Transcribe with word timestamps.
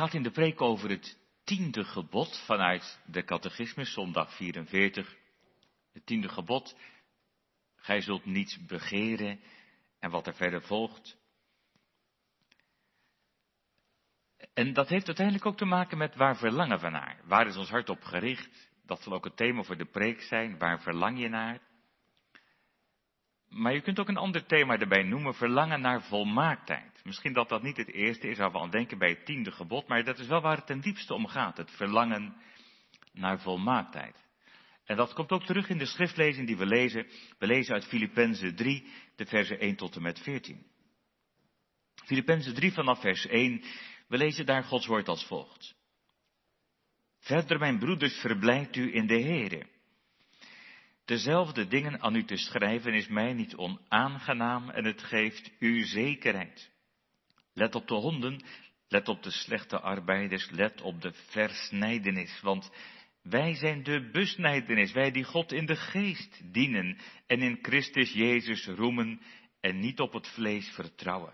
gaat 0.00 0.14
in 0.14 0.22
de 0.22 0.30
preek 0.30 0.60
over 0.60 0.90
het 0.90 1.18
tiende 1.44 1.84
gebod 1.84 2.42
vanuit 2.46 3.00
de 3.06 3.24
catechismus, 3.24 3.92
zondag 3.92 4.34
44. 4.34 5.16
Het 5.92 6.06
tiende 6.06 6.28
gebod, 6.28 6.76
gij 7.76 8.00
zult 8.00 8.24
niets 8.24 8.66
begeren 8.66 9.40
en 9.98 10.10
wat 10.10 10.26
er 10.26 10.34
verder 10.34 10.62
volgt. 10.62 11.16
En 14.54 14.72
dat 14.72 14.88
heeft 14.88 15.06
uiteindelijk 15.06 15.46
ook 15.46 15.56
te 15.56 15.64
maken 15.64 15.98
met 15.98 16.14
waar 16.14 16.36
verlangen 16.36 16.80
we 16.80 16.88
naar? 16.88 17.20
Waar 17.24 17.46
is 17.46 17.56
ons 17.56 17.70
hart 17.70 17.88
op 17.88 18.02
gericht? 18.02 18.70
Dat 18.86 19.02
zal 19.02 19.12
ook 19.12 19.24
het 19.24 19.36
thema 19.36 19.62
voor 19.62 19.76
de 19.76 19.90
preek 19.90 20.20
zijn. 20.20 20.58
Waar 20.58 20.80
verlang 20.80 21.18
je 21.18 21.28
naar? 21.28 21.60
Maar 23.50 23.72
je 23.72 23.80
kunt 23.80 23.98
ook 23.98 24.08
een 24.08 24.16
ander 24.16 24.46
thema 24.46 24.78
erbij 24.78 25.02
noemen, 25.02 25.34
verlangen 25.34 25.80
naar 25.80 26.02
volmaaktheid. 26.02 27.00
Misschien 27.04 27.32
dat 27.32 27.48
dat 27.48 27.62
niet 27.62 27.76
het 27.76 27.92
eerste 27.92 28.28
is 28.28 28.38
waar 28.38 28.52
we 28.52 28.58
aan 28.58 28.70
denken 28.70 28.98
bij 28.98 29.08
het 29.08 29.24
tiende 29.24 29.50
gebod, 29.50 29.88
maar 29.88 30.04
dat 30.04 30.18
is 30.18 30.26
wel 30.26 30.40
waar 30.40 30.56
het 30.56 30.66
ten 30.66 30.80
diepste 30.80 31.14
om 31.14 31.26
gaat. 31.26 31.56
Het 31.56 31.70
verlangen 31.70 32.36
naar 33.12 33.40
volmaaktheid. 33.40 34.24
En 34.84 34.96
dat 34.96 35.12
komt 35.12 35.30
ook 35.30 35.44
terug 35.44 35.68
in 35.68 35.78
de 35.78 35.86
schriftlezing 35.86 36.46
die 36.46 36.56
we 36.56 36.66
lezen. 36.66 37.06
We 37.38 37.46
lezen 37.46 37.74
uit 37.74 37.84
Filippenzen 37.84 38.56
3, 38.56 38.86
de 39.16 39.26
versen 39.26 39.60
1 39.60 39.76
tot 39.76 39.96
en 39.96 40.02
met 40.02 40.18
14. 40.18 40.66
Filippenzen 42.04 42.54
3 42.54 42.72
vanaf 42.72 43.00
vers 43.00 43.26
1, 43.26 43.62
we 44.08 44.16
lezen 44.16 44.46
daar 44.46 44.64
Gods 44.64 44.86
woord 44.86 45.08
als 45.08 45.26
volgt. 45.26 45.74
Verder, 47.18 47.58
mijn 47.58 47.78
broeders, 47.78 48.14
verblijft 48.14 48.76
u 48.76 48.94
in 48.94 49.06
de 49.06 49.22
Here. 49.22 49.66
Dezelfde 51.10 51.66
dingen 51.66 52.00
aan 52.00 52.14
u 52.14 52.24
te 52.24 52.36
schrijven 52.36 52.94
is 52.94 53.08
mij 53.08 53.32
niet 53.32 53.56
onaangenaam 53.56 54.70
en 54.70 54.84
het 54.84 55.02
geeft 55.02 55.50
u 55.58 55.84
zekerheid. 55.84 56.70
Let 57.52 57.74
op 57.74 57.88
de 57.88 57.94
honden, 57.94 58.42
let 58.88 59.08
op 59.08 59.22
de 59.22 59.30
slechte 59.30 59.80
arbeiders, 59.80 60.50
let 60.50 60.80
op 60.80 61.00
de 61.00 61.12
versnijdenis, 61.12 62.40
want 62.40 62.70
wij 63.22 63.54
zijn 63.54 63.82
de 63.82 64.10
besnijdenis, 64.12 64.92
wij 64.92 65.10
die 65.10 65.24
God 65.24 65.52
in 65.52 65.66
de 65.66 65.76
geest 65.76 66.40
dienen 66.52 66.98
en 67.26 67.42
in 67.42 67.58
Christus 67.62 68.12
Jezus 68.12 68.66
roemen 68.66 69.20
en 69.60 69.78
niet 69.78 70.00
op 70.00 70.12
het 70.12 70.28
vlees 70.28 70.68
vertrouwen. 70.68 71.32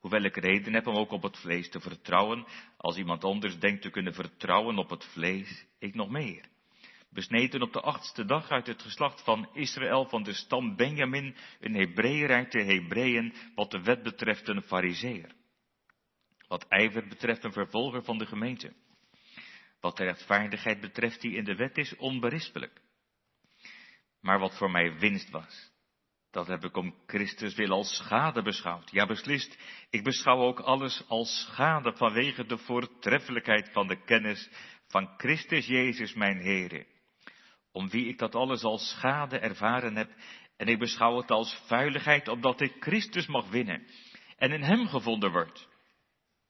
Hoewel 0.00 0.22
ik 0.22 0.36
reden 0.36 0.74
heb 0.74 0.86
om 0.86 0.96
ook 0.96 1.10
op 1.10 1.22
het 1.22 1.38
vlees 1.38 1.68
te 1.70 1.80
vertrouwen, 1.80 2.46
als 2.76 2.96
iemand 2.96 3.24
anders 3.24 3.58
denkt 3.58 3.82
te 3.82 3.90
kunnen 3.90 4.14
vertrouwen 4.14 4.78
op 4.78 4.90
het 4.90 5.04
vlees, 5.04 5.66
ik 5.78 5.94
nog 5.94 6.10
meer. 6.10 6.52
Besneden 7.14 7.62
op 7.62 7.72
de 7.72 7.80
achtste 7.80 8.24
dag 8.24 8.50
uit 8.50 8.66
het 8.66 8.82
geslacht 8.82 9.24
van 9.24 9.48
Israël 9.52 10.08
van 10.08 10.22
de 10.22 10.32
stam 10.32 10.76
Benjamin, 10.76 11.36
een 11.60 11.74
Hebreeër 11.74 12.30
uit 12.30 12.52
de 12.52 12.62
Hebreeën, 12.62 13.34
wat 13.54 13.70
de 13.70 13.82
wet 13.82 14.02
betreft 14.02 14.48
een 14.48 14.62
fariseer. 14.62 15.34
Wat 16.48 16.68
ijver 16.68 17.08
betreft 17.08 17.44
een 17.44 17.52
vervolger 17.52 18.02
van 18.02 18.18
de 18.18 18.26
gemeente. 18.26 18.72
Wat 19.80 19.96
de 19.96 20.04
rechtvaardigheid 20.04 20.80
betreft 20.80 21.20
die 21.20 21.36
in 21.36 21.44
de 21.44 21.54
wet 21.54 21.78
is, 21.78 21.96
onberispelijk. 21.96 22.80
Maar 24.20 24.38
wat 24.38 24.56
voor 24.56 24.70
mij 24.70 24.98
winst 24.98 25.30
was, 25.30 25.72
dat 26.30 26.46
heb 26.46 26.64
ik 26.64 26.76
om 26.76 26.94
Christus 27.06 27.54
wil 27.54 27.70
als 27.70 27.96
schade 27.96 28.42
beschouwd. 28.42 28.90
Ja, 28.90 29.06
beslist, 29.06 29.58
ik 29.90 30.04
beschouw 30.04 30.38
ook 30.38 30.60
alles 30.60 31.04
als 31.08 31.40
schade 31.40 31.96
vanwege 31.96 32.46
de 32.46 32.58
voortreffelijkheid 32.58 33.72
van 33.72 33.86
de 33.86 34.04
kennis 34.04 34.50
van 34.86 35.14
Christus 35.16 35.66
Jezus 35.66 36.14
mijn 36.14 36.38
Heere. 36.38 36.92
Om 37.74 37.88
wie 37.88 38.06
ik 38.06 38.18
dat 38.18 38.34
alles 38.34 38.62
als 38.62 38.88
schade 38.88 39.38
ervaren 39.38 39.96
heb, 39.96 40.10
en 40.56 40.66
ik 40.66 40.78
beschouw 40.78 41.16
het 41.16 41.30
als 41.30 41.62
vuiligheid, 41.66 42.28
opdat 42.28 42.60
ik 42.60 42.76
Christus 42.80 43.26
mag 43.26 43.48
winnen 43.48 43.86
en 44.36 44.52
in 44.52 44.62
Hem 44.62 44.86
gevonden 44.86 45.32
word. 45.32 45.68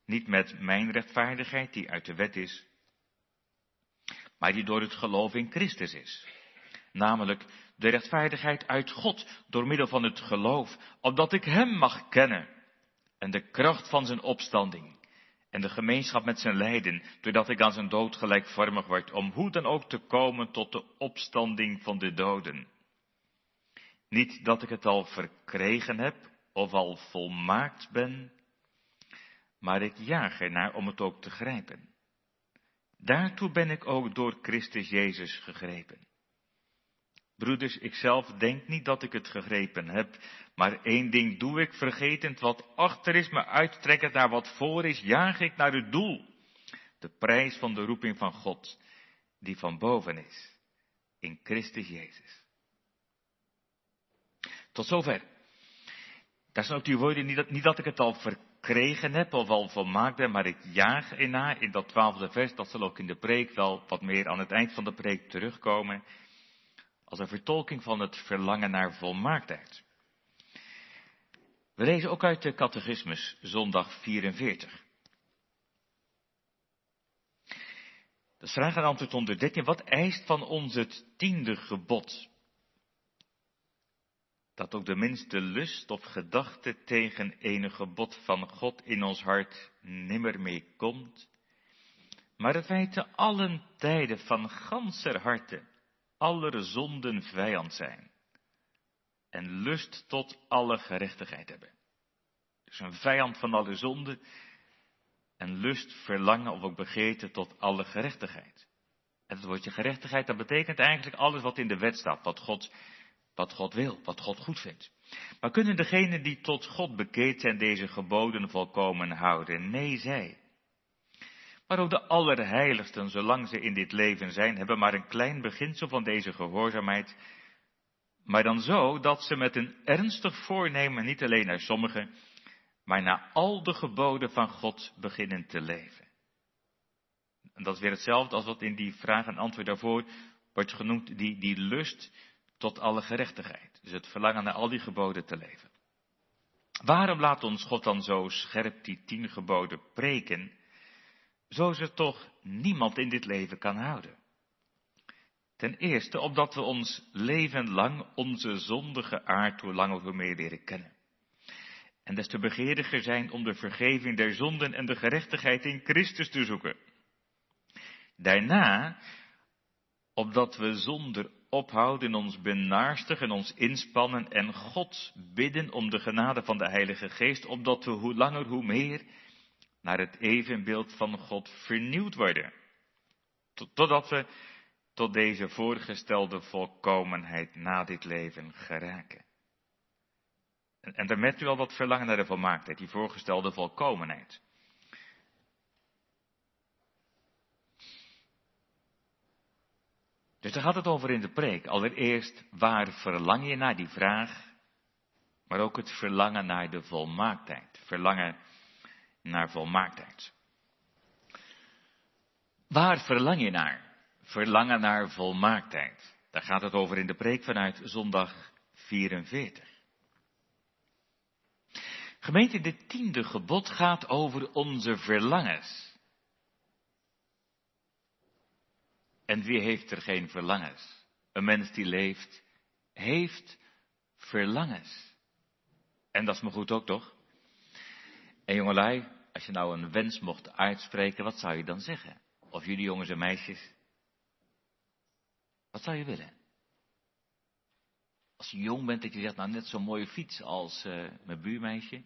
Niet 0.06 0.26
met 0.26 0.60
mijn 0.60 0.90
rechtvaardigheid 0.90 1.72
die 1.72 1.90
uit 1.90 2.04
de 2.04 2.14
wet 2.14 2.36
is, 2.36 2.66
maar 4.38 4.52
die 4.52 4.64
door 4.64 4.80
het 4.80 4.94
geloof 4.94 5.34
in 5.34 5.50
Christus 5.50 5.94
is. 5.94 6.26
Namelijk 6.92 7.44
de 7.76 7.88
rechtvaardigheid 7.88 8.66
uit 8.66 8.90
God 8.90 9.26
door 9.48 9.66
middel 9.66 9.86
van 9.86 10.02
het 10.02 10.20
geloof, 10.20 10.76
opdat 11.00 11.32
ik 11.32 11.44
Hem 11.44 11.78
mag 11.78 12.08
kennen 12.08 12.48
en 13.18 13.30
de 13.30 13.50
kracht 13.50 13.88
van 13.88 14.06
zijn 14.06 14.22
opstanding 14.22 15.03
en 15.54 15.60
de 15.60 15.68
gemeenschap 15.68 16.24
met 16.24 16.38
zijn 16.38 16.56
lijden, 16.56 17.02
doordat 17.20 17.48
ik 17.48 17.60
aan 17.60 17.72
zijn 17.72 17.88
dood 17.88 18.16
gelijkvormig 18.16 18.86
word, 18.86 19.10
om 19.12 19.30
hoe 19.30 19.50
dan 19.50 19.66
ook 19.66 19.88
te 19.88 19.98
komen 19.98 20.50
tot 20.50 20.72
de 20.72 20.84
opstanding 20.98 21.82
van 21.82 21.98
de 21.98 22.14
doden. 22.14 22.66
Niet 24.08 24.44
dat 24.44 24.62
ik 24.62 24.68
het 24.68 24.86
al 24.86 25.04
verkregen 25.04 25.98
heb 25.98 26.16
of 26.52 26.72
al 26.72 26.96
volmaakt 26.96 27.90
ben, 27.90 28.32
maar 29.58 29.82
ik 29.82 29.96
jaag 29.96 30.40
ernaar 30.40 30.74
om 30.74 30.86
het 30.86 31.00
ook 31.00 31.22
te 31.22 31.30
grijpen. 31.30 31.94
Daartoe 32.98 33.50
ben 33.50 33.70
ik 33.70 33.86
ook 33.86 34.14
door 34.14 34.38
Christus 34.42 34.88
Jezus 34.88 35.38
gegrepen. 35.38 36.06
Broeders, 37.36 37.78
ik 37.78 37.94
zelf 37.94 38.26
denk 38.26 38.68
niet 38.68 38.84
dat 38.84 39.02
ik 39.02 39.12
het 39.12 39.28
gegrepen 39.28 39.88
heb, 39.88 40.16
maar 40.54 40.82
één 40.82 41.10
ding 41.10 41.38
doe 41.38 41.60
ik, 41.60 41.74
vergetend 41.74 42.40
wat 42.40 42.76
achter 42.76 43.14
is, 43.14 43.28
me 43.28 43.46
uittrekkend 43.46 44.12
naar 44.12 44.28
wat 44.28 44.56
voor 44.56 44.84
is, 44.84 45.00
jaag 45.00 45.40
ik 45.40 45.56
naar 45.56 45.72
het 45.72 45.92
doel. 45.92 46.24
De 46.98 47.08
prijs 47.18 47.56
van 47.56 47.74
de 47.74 47.84
roeping 47.84 48.18
van 48.18 48.32
God, 48.32 48.80
die 49.38 49.58
van 49.58 49.78
boven 49.78 50.16
is, 50.16 50.56
in 51.20 51.40
Christus 51.42 51.88
Jezus. 51.88 52.42
Tot 54.72 54.86
zover. 54.86 55.22
Daar 56.52 56.64
zijn 56.64 56.78
ook 56.78 56.84
die 56.84 56.98
woorden, 56.98 57.26
niet 57.48 57.62
dat, 57.62 57.78
ik 57.78 57.84
het 57.84 58.00
al 58.00 58.14
verkregen 58.14 59.12
heb 59.12 59.32
of 59.32 59.48
al 59.48 59.68
volmaakt 59.68 60.16
ben, 60.16 60.30
maar 60.30 60.46
ik 60.46 60.58
jaag 60.72 61.12
ernaar 61.12 61.62
in 61.62 61.70
dat 61.70 61.88
twaalfde 61.88 62.30
vers, 62.30 62.54
dat 62.54 62.68
zal 62.68 62.82
ook 62.82 62.98
in 62.98 63.06
de 63.06 63.16
preek 63.16 63.54
wel 63.54 63.82
wat 63.88 64.02
meer 64.02 64.28
aan 64.28 64.38
het 64.38 64.50
eind 64.50 64.72
van 64.72 64.84
de 64.84 64.92
preek 64.92 65.28
terugkomen 65.28 66.02
als 67.04 67.18
een 67.18 67.28
vertolking 67.28 67.82
van 67.82 68.00
het 68.00 68.16
verlangen 68.16 68.70
naar 68.70 68.94
volmaaktheid. 68.94 69.82
We 71.74 71.84
lezen 71.84 72.10
ook 72.10 72.24
uit 72.24 72.42
de 72.42 72.54
catechismus, 72.54 73.36
zondag 73.40 73.92
44. 74.02 74.82
De 78.38 78.46
vraag 78.46 78.76
en 78.76 78.84
antwoord 78.84 79.14
onder 79.14 79.38
13. 79.38 79.64
Wat 79.64 79.80
eist 79.80 80.26
van 80.26 80.42
ons 80.42 80.74
het 80.74 81.04
tiende 81.16 81.56
gebod? 81.56 82.28
Dat 84.54 84.74
ook 84.74 84.86
de 84.86 84.96
minste 84.96 85.40
lust 85.40 85.90
of 85.90 86.04
gedachte 86.04 86.84
tegen 86.84 87.32
enig 87.38 87.76
gebod 87.76 88.18
van 88.24 88.48
God 88.48 88.84
in 88.84 89.02
ons 89.02 89.22
hart 89.22 89.70
nimmer 89.80 90.40
meer 90.40 90.64
komt, 90.76 91.28
maar 92.36 92.52
dat 92.52 92.66
wij 92.66 92.86
te 92.86 93.06
allen 93.06 93.62
tijden 93.76 94.18
van 94.18 94.50
ganser 94.50 95.20
harte 95.20 95.62
aller 96.24 96.62
zonden 96.62 97.22
vijand 97.22 97.72
zijn. 97.72 98.10
En 99.30 99.50
lust 99.50 100.04
tot 100.08 100.38
alle 100.48 100.78
gerechtigheid 100.78 101.48
hebben. 101.48 101.70
Dus 102.64 102.80
een 102.80 102.92
vijand 102.92 103.38
van 103.38 103.54
alle 103.54 103.74
zonden. 103.74 104.20
En 105.36 105.56
lust, 105.56 105.92
verlangen 105.92 106.52
of 106.52 106.62
ook 106.62 106.76
begeerte 106.76 107.30
tot 107.30 107.60
alle 107.60 107.84
gerechtigheid. 107.84 108.66
En 109.26 109.36
het 109.36 109.44
woordje 109.44 109.70
gerechtigheid, 109.70 110.26
dat 110.26 110.36
betekent 110.36 110.78
eigenlijk 110.78 111.16
alles 111.16 111.42
wat 111.42 111.58
in 111.58 111.68
de 111.68 111.78
wet 111.78 111.96
staat. 111.96 112.24
Wat 112.24 112.38
God, 112.38 112.72
wat 113.34 113.52
God 113.52 113.74
wil, 113.74 114.00
wat 114.04 114.20
God 114.20 114.38
goed 114.38 114.60
vindt. 114.60 114.90
Maar 115.40 115.50
kunnen 115.50 115.76
degenen 115.76 116.22
die 116.22 116.40
tot 116.40 116.66
God 116.66 116.96
bekeerd 116.96 117.40
zijn 117.40 117.58
deze 117.58 117.88
geboden 117.88 118.50
volkomen 118.50 119.10
houden? 119.10 119.70
Nee, 119.70 119.96
zij. 119.96 120.43
Maar 121.66 121.78
ook 121.78 121.90
de 121.90 122.02
allerheiligsten, 122.02 123.10
zolang 123.10 123.48
ze 123.48 123.60
in 123.60 123.74
dit 123.74 123.92
leven 123.92 124.32
zijn, 124.32 124.56
hebben 124.56 124.78
maar 124.78 124.94
een 124.94 125.06
klein 125.06 125.40
beginsel 125.40 125.88
van 125.88 126.04
deze 126.04 126.32
gehoorzaamheid. 126.32 127.16
Maar 128.24 128.42
dan 128.42 128.60
zo 128.60 128.98
dat 128.98 129.22
ze 129.22 129.36
met 129.36 129.56
een 129.56 129.74
ernstig 129.84 130.36
voornemen 130.36 131.04
niet 131.04 131.22
alleen 131.22 131.46
naar 131.46 131.60
sommigen, 131.60 132.14
maar 132.84 133.02
naar 133.02 133.30
al 133.32 133.62
de 133.62 133.74
geboden 133.74 134.30
van 134.30 134.48
God 134.48 134.92
beginnen 134.96 135.46
te 135.46 135.60
leven. 135.60 136.04
En 137.54 137.62
dat 137.62 137.74
is 137.74 137.80
weer 137.80 137.90
hetzelfde 137.90 138.36
als 138.36 138.44
wat 138.44 138.62
in 138.62 138.74
die 138.74 138.94
vraag 138.94 139.26
en 139.26 139.38
antwoord 139.38 139.66
daarvoor 139.66 140.04
wordt 140.52 140.72
genoemd, 140.72 141.18
die, 141.18 141.38
die 141.38 141.56
lust 141.56 142.12
tot 142.58 142.78
alle 142.78 143.02
gerechtigheid. 143.02 143.78
Dus 143.82 143.92
het 143.92 144.06
verlangen 144.06 144.44
naar 144.44 144.54
al 144.54 144.68
die 144.68 144.78
geboden 144.78 145.24
te 145.24 145.36
leven. 145.36 145.70
Waarom 146.84 147.20
laat 147.20 147.44
ons 147.44 147.64
God 147.64 147.84
dan 147.84 148.02
zo 148.02 148.28
scherp 148.28 148.84
die 148.84 149.02
tien 149.04 149.28
geboden 149.28 149.80
preken? 149.94 150.52
Zo 151.54 151.72
ze 151.72 151.92
toch 151.92 152.28
niemand 152.42 152.98
in 152.98 153.08
dit 153.08 153.24
leven 153.24 153.58
kan 153.58 153.76
houden. 153.76 154.16
Ten 155.56 155.76
eerste 155.76 156.20
omdat 156.20 156.54
we 156.54 156.60
ons 156.60 157.08
leven 157.12 157.70
lang 157.70 158.06
onze 158.14 158.56
zondige 158.56 159.24
aard 159.24 159.60
hoe 159.60 159.74
langer 159.74 160.00
hoe 160.00 160.12
meer 160.12 160.36
leren 160.36 160.64
kennen. 160.64 160.92
En 162.04 162.14
des 162.14 162.28
te 162.28 162.38
begeeriger 162.38 163.02
zijn 163.02 163.30
om 163.30 163.44
de 163.44 163.54
vergeving 163.54 164.16
der 164.16 164.34
zonden 164.34 164.74
en 164.74 164.86
de 164.86 164.96
gerechtigheid 164.96 165.64
in 165.64 165.80
Christus 165.84 166.30
te 166.30 166.44
zoeken. 166.44 166.76
Daarna, 168.16 168.98
opdat 170.14 170.56
we 170.56 170.72
zonder 170.72 171.30
ophouden 171.48 172.14
ons 172.14 172.40
benaarstig 172.40 173.20
ons 173.30 173.54
inspannen 173.54 174.28
en 174.28 174.54
God 174.54 175.12
bidden 175.34 175.72
om 175.72 175.90
de 175.90 175.98
genade 175.98 176.42
van 176.42 176.58
de 176.58 176.68
Heilige 176.68 177.08
Geest, 177.08 177.46
opdat 177.46 177.84
we 177.84 177.90
hoe 177.90 178.14
langer 178.14 178.46
hoe 178.46 178.64
meer 178.64 179.02
naar 179.84 179.98
het 179.98 180.18
evenbeeld 180.18 180.96
van 180.96 181.18
God 181.18 181.48
vernieuwd 181.48 182.14
worden. 182.14 182.52
Totdat 183.74 184.08
we 184.08 184.26
tot 184.94 185.12
deze 185.12 185.48
voorgestelde 185.48 186.40
volkomenheid 186.40 187.54
na 187.54 187.84
dit 187.84 188.04
leven 188.04 188.52
geraken. 188.52 189.24
En, 190.80 191.06
dan 191.06 191.20
merkt 191.20 191.40
u 191.40 191.46
al 191.46 191.56
wat 191.56 191.74
verlangen 191.74 192.06
naar 192.06 192.16
de 192.16 192.26
volmaaktheid, 192.26 192.78
die 192.78 192.88
voorgestelde 192.88 193.52
volkomenheid. 193.52 194.42
Dus 200.40 200.52
daar 200.52 200.62
gaat 200.62 200.74
het 200.74 200.86
over 200.86 201.10
in 201.10 201.20
de 201.20 201.32
preek. 201.32 201.66
Allereerst, 201.66 202.44
waar 202.50 202.92
verlang 202.92 203.48
je 203.48 203.56
naar 203.56 203.76
die 203.76 203.88
vraag, 203.88 204.44
maar 205.46 205.60
ook 205.60 205.76
het 205.76 205.90
verlangen 205.90 206.46
naar 206.46 206.70
de 206.70 206.82
volmaaktheid. 206.82 207.80
Verlangen 207.84 208.36
naar 209.24 209.50
volmaaktheid. 209.50 210.32
Waar 212.68 213.00
verlang 213.00 213.40
je 213.40 213.50
naar? 213.50 213.96
Verlangen 214.22 214.80
naar 214.80 215.10
volmaaktheid. 215.10 216.14
Daar 216.30 216.42
gaat 216.42 216.62
het 216.62 216.72
over 216.72 216.98
in 216.98 217.06
de 217.06 217.14
preek 217.14 217.44
vanuit 217.44 217.80
zondag 217.82 218.52
44. 218.72 219.68
Gemeente, 222.20 222.60
dit 222.60 222.88
tiende 222.88 223.24
gebod 223.24 223.68
gaat 223.68 224.08
over 224.08 224.52
onze 224.52 224.96
verlangens. 224.96 225.98
En 229.24 229.42
wie 229.42 229.60
heeft 229.60 229.90
er 229.90 230.02
geen 230.02 230.28
verlangens? 230.28 231.06
Een 231.32 231.44
mens 231.44 231.72
die 231.72 231.84
leeft, 231.84 232.42
heeft 232.92 233.58
verlangens. 234.16 235.14
En 236.10 236.24
dat 236.24 236.34
is 236.34 236.40
me 236.40 236.50
goed 236.50 236.70
ook, 236.70 236.86
toch? 236.86 237.13
En 238.44 238.54
jongelui, 238.54 239.08
als 239.32 239.46
je 239.46 239.52
nou 239.52 239.78
een 239.78 239.90
wens 239.90 240.20
mocht 240.20 240.52
uitspreken, 240.52 241.24
wat 241.24 241.38
zou 241.38 241.56
je 241.56 241.64
dan 241.64 241.80
zeggen? 241.80 242.20
Of 242.50 242.64
jullie 242.64 242.84
jongens 242.84 243.08
en 243.08 243.18
meisjes? 243.18 243.74
Wat 245.70 245.82
zou 245.82 245.96
je 245.96 246.04
willen? 246.04 246.32
Als 248.36 248.50
je 248.50 248.58
jong 248.58 248.86
bent, 248.86 249.02
dat 249.02 249.14
je 249.14 249.20
zegt, 249.20 249.36
nou 249.36 249.50
net 249.50 249.66
zo'n 249.66 249.82
mooie 249.82 250.06
fiets 250.06 250.42
als 250.42 250.84
uh, 250.84 251.10
mijn 251.24 251.40
buurmeisje. 251.40 252.02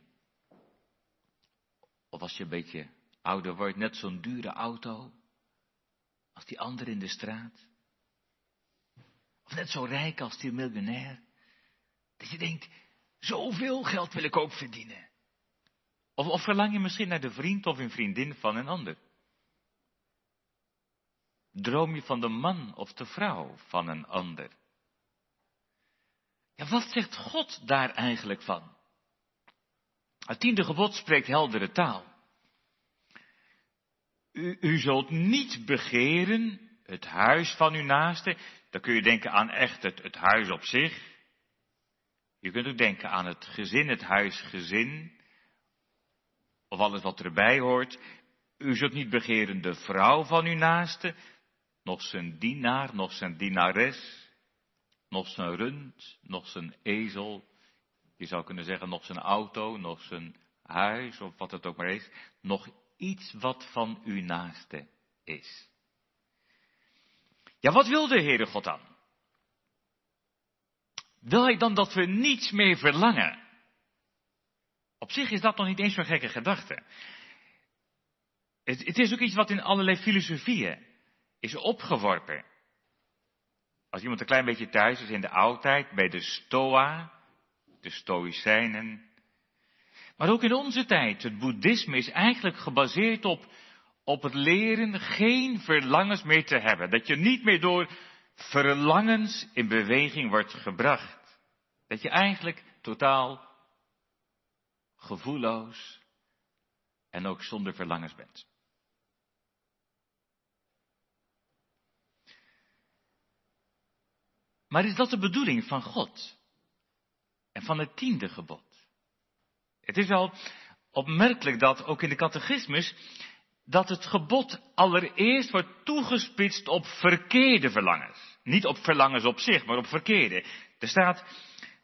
Of 2.09 2.21
als 2.21 2.37
je 2.37 2.43
een 2.43 2.49
beetje 2.49 2.89
ouder 3.23 3.55
wordt, 3.55 3.77
net 3.77 3.97
zo'n 3.97 4.21
dure 4.21 4.49
auto 4.49 5.13
als 6.33 6.45
die 6.45 6.61
ander 6.61 6.89
in 6.89 6.99
de 6.99 7.09
straat. 7.09 7.67
Of 9.45 9.55
net 9.55 9.69
zo 9.69 9.85
rijk 9.85 10.21
als 10.21 10.39
die 10.39 10.53
miljonair. 10.53 11.23
Dat 12.17 12.31
je 12.31 12.39
denkt, 12.39 12.69
zoveel 13.19 13.83
geld 13.83 14.13
wil 14.13 14.25
ik 14.25 14.37
ook 14.37 14.53
verdienen. 14.53 15.08
Of, 16.19 16.27
of 16.27 16.43
verlang 16.43 16.73
je 16.73 16.79
misschien 16.79 17.09
naar 17.09 17.21
de 17.21 17.31
vriend 17.31 17.67
of 17.67 17.79
een 17.79 17.91
vriendin 17.91 18.35
van 18.35 18.57
een 18.57 18.69
ander. 18.69 18.97
Droom 21.53 21.95
je 21.95 22.03
van 22.03 22.21
de 22.21 22.29
man 22.29 22.75
of 22.75 22.93
de 22.93 23.07
vrouw 23.07 23.57
van 23.57 23.89
een 23.89 24.07
ander. 24.07 24.51
Ja, 26.55 26.69
wat 26.69 26.83
zegt 26.83 27.17
God 27.17 27.67
daar 27.67 27.91
eigenlijk 27.91 28.43
van? 28.43 28.77
Het 30.19 30.41
tiende 30.41 30.65
gebod 30.65 30.95
spreekt 30.95 31.27
heldere 31.27 31.71
taal. 31.71 32.05
U, 34.33 34.59
u 34.61 34.79
zult 34.79 35.11
niet 35.11 35.67
begeren 35.67 36.71
het 36.83 37.05
huis 37.05 37.55
van 37.55 37.75
uw 37.75 37.85
naaste. 37.85 38.37
Dan 38.71 38.81
kun 38.81 38.95
je 38.95 39.03
denken 39.03 39.31
aan 39.31 39.51
echt 39.51 39.83
het, 39.83 40.03
het 40.03 40.17
huis 40.17 40.51
op 40.51 40.63
zich. 40.63 41.17
Je 42.39 42.51
kunt 42.51 42.67
ook 42.67 42.79
denken 42.79 43.11
aan 43.11 43.27
het 43.27 43.45
gezin, 43.45 43.89
het 43.89 44.03
huisgezin. 44.03 45.18
Of 46.69 46.79
alles 46.79 47.03
wat 47.03 47.21
erbij 47.21 47.59
hoort. 47.59 47.99
U 48.59 48.77
zult 48.77 48.93
niet 48.93 49.11
begeren 49.11 49.63
de 49.63 49.75
vrouw 49.75 50.25
van 50.25 50.47
uw 50.47 50.57
naaste. 50.57 51.15
Nog 51.83 52.03
zijn 52.03 52.39
dienaar, 52.39 52.95
nog 52.95 53.13
zijn 53.13 53.37
dienares. 53.37 54.27
Nog 55.09 55.29
zijn 55.29 55.57
rund, 55.57 56.19
nog 56.23 56.49
zijn 56.49 56.75
ezel. 56.83 57.45
Je 58.17 58.27
zou 58.27 58.45
kunnen 58.45 58.65
zeggen 58.65 58.89
nog 58.89 59.05
zijn 59.05 59.19
auto, 59.19 59.77
nog 59.77 60.03
zijn 60.03 60.37
huis 60.63 61.21
of 61.21 61.39
wat 61.39 61.51
het 61.51 61.67
ook 61.67 61.77
maar 61.77 61.91
is. 61.91 62.11
Nog 62.41 62.69
iets 62.97 63.33
wat 63.33 63.69
van 63.73 64.01
uw 64.05 64.23
naaste 64.23 64.89
is. 65.25 65.69
Ja, 67.61 67.73
wat 67.73 67.87
wil 67.87 68.09
de 68.09 68.23
Heere 68.23 68.47
God 68.47 68.65
dan? 68.65 68.81
Wil 71.21 71.45
hij 71.45 71.57
dan 71.57 71.75
dat 71.75 71.95
we 71.95 72.07
niets 72.07 72.51
meer 72.51 72.77
verlangen? 72.77 73.48
Op 75.09 75.15
zich 75.15 75.31
is 75.31 75.41
dat 75.41 75.57
nog 75.57 75.67
niet 75.67 75.79
eens 75.79 75.95
zo'n 75.95 76.05
gekke 76.05 76.29
gedachte. 76.29 76.83
Het, 78.65 78.87
het, 78.87 78.99
is 78.99 79.13
ook 79.13 79.19
iets 79.19 79.35
wat 79.35 79.51
in 79.51 79.61
allerlei 79.61 79.97
filosofieën 79.97 80.87
is 81.41 81.57
opgeworpen. 81.57 82.45
Als 83.91 84.03
iemand 84.03 84.21
een 84.21 84.27
klein 84.27 84.45
beetje 84.45 84.69
thuis 84.69 85.01
is 85.01 85.11
in 85.11 85.21
de 85.21 85.31
oudheid, 85.31 85.91
bij 85.91 86.09
de 86.09 86.21
Stoa, 86.21 87.13
de 87.81 87.91
Stoïcijnen, 87.91 89.11
maar 90.17 90.31
ook 90.31 90.43
in 90.43 90.53
onze 90.53 90.85
tijd, 90.85 91.23
het 91.23 91.39
boeddhisme 91.39 91.97
is 91.97 92.11
eigenlijk 92.11 92.57
gebaseerd 92.57 93.25
op, 93.25 93.47
op 94.05 94.23
het 94.23 94.35
leren 94.35 95.01
geen 95.01 95.61
verlangens 95.61 96.23
meer 96.23 96.45
te 96.45 96.59
hebben. 96.59 96.91
Dat 96.91 97.07
je 97.07 97.17
niet 97.17 97.45
meer 97.45 97.61
door 97.61 97.91
verlangens 98.35 99.49
in 99.53 99.69
beweging 99.69 100.31
wordt 100.31 100.55
gebracht. 100.55 101.41
Dat 101.87 102.03
je 102.03 102.09
eigenlijk 102.09 102.65
totaal 102.83 103.48
gevoelloos 105.09 106.01
en 107.11 107.27
ook 107.27 107.43
zonder 107.43 107.75
verlangens 107.75 108.15
bent. 108.15 108.47
Maar 114.69 114.85
is 114.85 114.95
dat 114.95 115.11
de 115.11 115.19
bedoeling 115.19 115.65
van 115.65 115.83
God 115.83 116.39
en 117.53 117.63
van 117.63 117.79
het 117.79 117.97
tiende 117.97 118.29
gebod? 118.29 118.89
Het 119.81 119.97
is 119.97 120.07
wel 120.07 120.33
opmerkelijk 120.91 121.59
dat 121.59 121.85
ook 121.85 122.03
in 122.03 122.09
de 122.09 122.15
catechismus 122.15 122.95
dat 123.65 123.89
het 123.89 124.07
gebod 124.07 124.61
allereerst 124.75 125.51
wordt 125.51 125.85
toegespitst 125.85 126.69
op 126.69 126.87
verkeerde 126.87 127.71
verlangens. 127.71 128.39
Niet 128.43 128.67
op 128.67 128.79
verlangens 128.79 129.25
op 129.25 129.39
zich, 129.39 129.65
maar 129.67 129.77
op 129.77 129.87
verkeerde. 129.87 130.45
Er 130.79 130.89
staat 130.89 131.25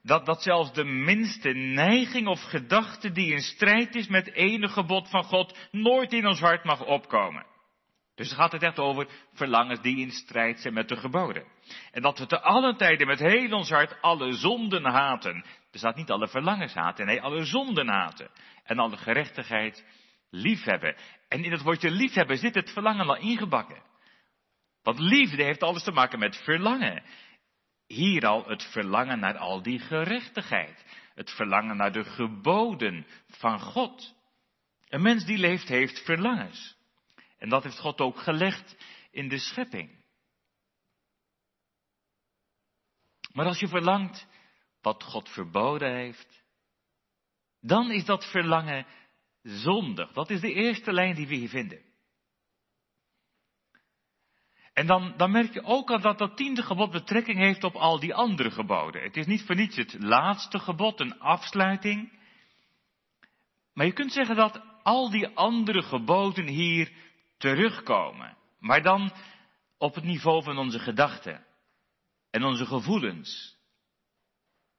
dat, 0.05 0.27
dat 0.27 0.43
zelfs 0.43 0.73
de 0.73 0.85
minste 0.85 1.49
neiging 1.49 2.27
of 2.27 2.43
gedachte 2.43 3.13
die 3.13 3.33
in 3.33 3.41
strijd 3.41 3.95
is 3.95 4.09
met 4.09 4.33
enig 4.33 4.73
gebod 4.73 5.11
van 5.11 5.25
God 5.25 5.59
nooit 5.71 6.13
in 6.13 6.27
ons 6.27 6.41
hart 6.41 6.65
mag 6.65 6.85
opkomen. 6.85 7.47
Dus 8.15 8.29
dan 8.29 8.39
gaat 8.39 8.53
het 8.53 8.63
echt 8.63 8.79
over 8.79 9.09
verlangens 9.33 9.81
die 9.81 9.99
in 9.99 10.11
strijd 10.11 10.61
zijn 10.61 10.75
met 10.75 10.89
de 10.89 10.97
geboden. 10.97 11.45
En 11.91 12.03
dat 12.03 12.19
we 12.19 12.27
te 12.27 12.41
allen 12.41 12.77
tijden 12.77 13.07
met 13.07 13.19
heel 13.19 13.53
ons 13.53 13.71
hart 13.71 14.01
alle 14.01 14.33
zonden 14.33 14.85
haten. 14.85 15.45
Er 15.71 15.79
staat 15.79 15.97
niet 15.97 16.11
alle 16.11 16.29
verlangens 16.29 16.75
haten, 16.75 17.07
nee, 17.07 17.23
alle 17.23 17.45
zonden 17.45 17.89
haten. 17.89 18.31
En 18.65 18.79
alle 18.79 18.97
gerechtigheid 18.97 19.85
liefhebben. 20.31 20.97
En 21.29 21.45
in 21.45 21.53
het 21.53 21.63
woordje 21.63 21.91
liefhebben 21.91 22.39
zit 22.39 22.55
het 22.55 22.71
verlangen 22.71 23.07
al 23.07 23.17
ingebakken. 23.17 23.83
Want 24.83 24.99
liefde 24.99 25.43
heeft 25.43 25.63
alles 25.63 25.83
te 25.83 25.93
maken 25.93 26.19
met 26.19 26.37
verlangen. 26.37 27.03
Hier 27.87 28.27
al 28.27 28.49
het 28.49 28.63
verlangen 28.63 29.19
naar 29.19 29.37
al 29.37 29.63
die 29.63 29.79
gerechtigheid. 29.79 30.85
Het 31.15 31.31
verlangen 31.31 31.77
naar 31.77 31.93
de 31.93 32.05
geboden 32.05 33.07
van 33.29 33.61
God. 33.61 34.15
Een 34.89 35.03
mens 35.03 35.25
die 35.25 35.39
leeft 35.39 35.69
heeft 35.69 36.05
verlangens. 36.05 36.77
En 37.39 37.49
dat 37.49 37.63
heeft 37.63 37.79
God 37.79 38.01
ook 38.01 38.19
gelegd 38.19 38.77
in 39.11 39.29
de 39.29 39.39
schepping. 39.39 40.03
Maar 43.33 43.47
als 43.47 43.59
je 43.59 43.69
verlangt 43.69 44.27
wat 44.81 45.03
God 45.03 45.29
verboden 45.29 45.95
heeft, 45.95 46.43
dan 47.61 47.91
is 47.91 48.05
dat 48.05 48.31
verlangen 48.31 48.87
zondig. 49.43 50.13
Dat 50.13 50.31
is 50.31 50.41
de 50.41 50.53
eerste 50.53 50.93
lijn 50.93 51.15
die 51.15 51.27
we 51.27 51.35
hier 51.35 51.49
vinden. 51.49 51.94
En 54.75 54.87
dan, 54.87 55.15
dan 55.17 55.31
merk 55.31 55.53
je 55.53 55.65
ook 55.65 55.91
al 55.91 56.01
dat 56.01 56.19
dat 56.19 56.37
tiende 56.37 56.63
gebod 56.63 56.91
betrekking 56.91 57.39
heeft 57.39 57.65
op 57.65 57.75
al 57.75 58.01
die 58.01 58.15
andere 58.15 58.51
geboden. 58.51 59.03
Het 59.03 59.17
is 59.17 59.27
niet 59.27 59.43
voor 59.43 59.55
niets 59.55 59.77
het 59.77 59.97
laatste 59.99 60.59
gebod, 60.59 61.01
een 61.01 61.21
afsluiting. 61.21 62.13
Maar 63.73 63.87
je 63.87 63.93
kunt 63.93 64.13
zeggen 64.13 64.37
dat 64.37 64.63
al 64.83 65.11
die 65.11 65.29
andere 65.29 65.83
geboden 65.83 66.47
hier 66.47 66.93
terugkomen. 67.39 68.37
Maar 68.59 68.83
dan 68.83 69.13
op 69.79 69.95
het 69.95 70.05
niveau 70.05 70.43
van 70.43 70.59
onze 70.59 70.79
gedachten 70.79 71.47
en 72.31 72.45
onze 72.45 72.67
gevoelens 72.67 73.57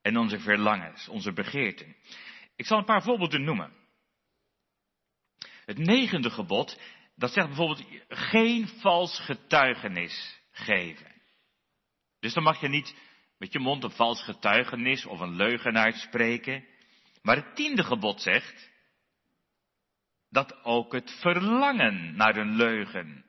en 0.01 0.17
onze 0.17 0.39
verlangens, 0.39 1.07
onze 1.07 1.33
begeerten. 1.33 1.95
Ik 2.55 2.65
zal 2.65 2.77
een 2.77 2.85
paar 2.85 3.03
voorbeelden 3.03 3.43
noemen. 3.43 3.73
Het 5.65 5.77
negende 5.77 6.29
gebod, 6.29 6.79
dat 7.15 7.31
zegt 7.31 7.47
bijvoorbeeld 7.47 7.85
geen 8.07 8.67
vals 8.67 9.19
getuigenis 9.19 10.41
geven. 10.51 11.13
Dus 12.19 12.33
dan 12.33 12.43
mag 12.43 12.61
je 12.61 12.67
niet 12.67 12.95
met 13.37 13.53
je 13.53 13.59
mond 13.59 13.83
een 13.83 13.91
vals 13.91 14.23
getuigenis 14.23 15.05
of 15.05 15.19
een 15.19 15.35
leugen 15.35 15.77
uitspreken. 15.77 16.65
Maar 17.21 17.35
het 17.35 17.55
tiende 17.55 17.83
gebod 17.83 18.21
zegt, 18.21 18.69
dat 20.29 20.63
ook 20.63 20.93
het 20.93 21.17
verlangen 21.19 22.15
naar 22.15 22.35
een 22.35 22.55
leugen, 22.55 23.25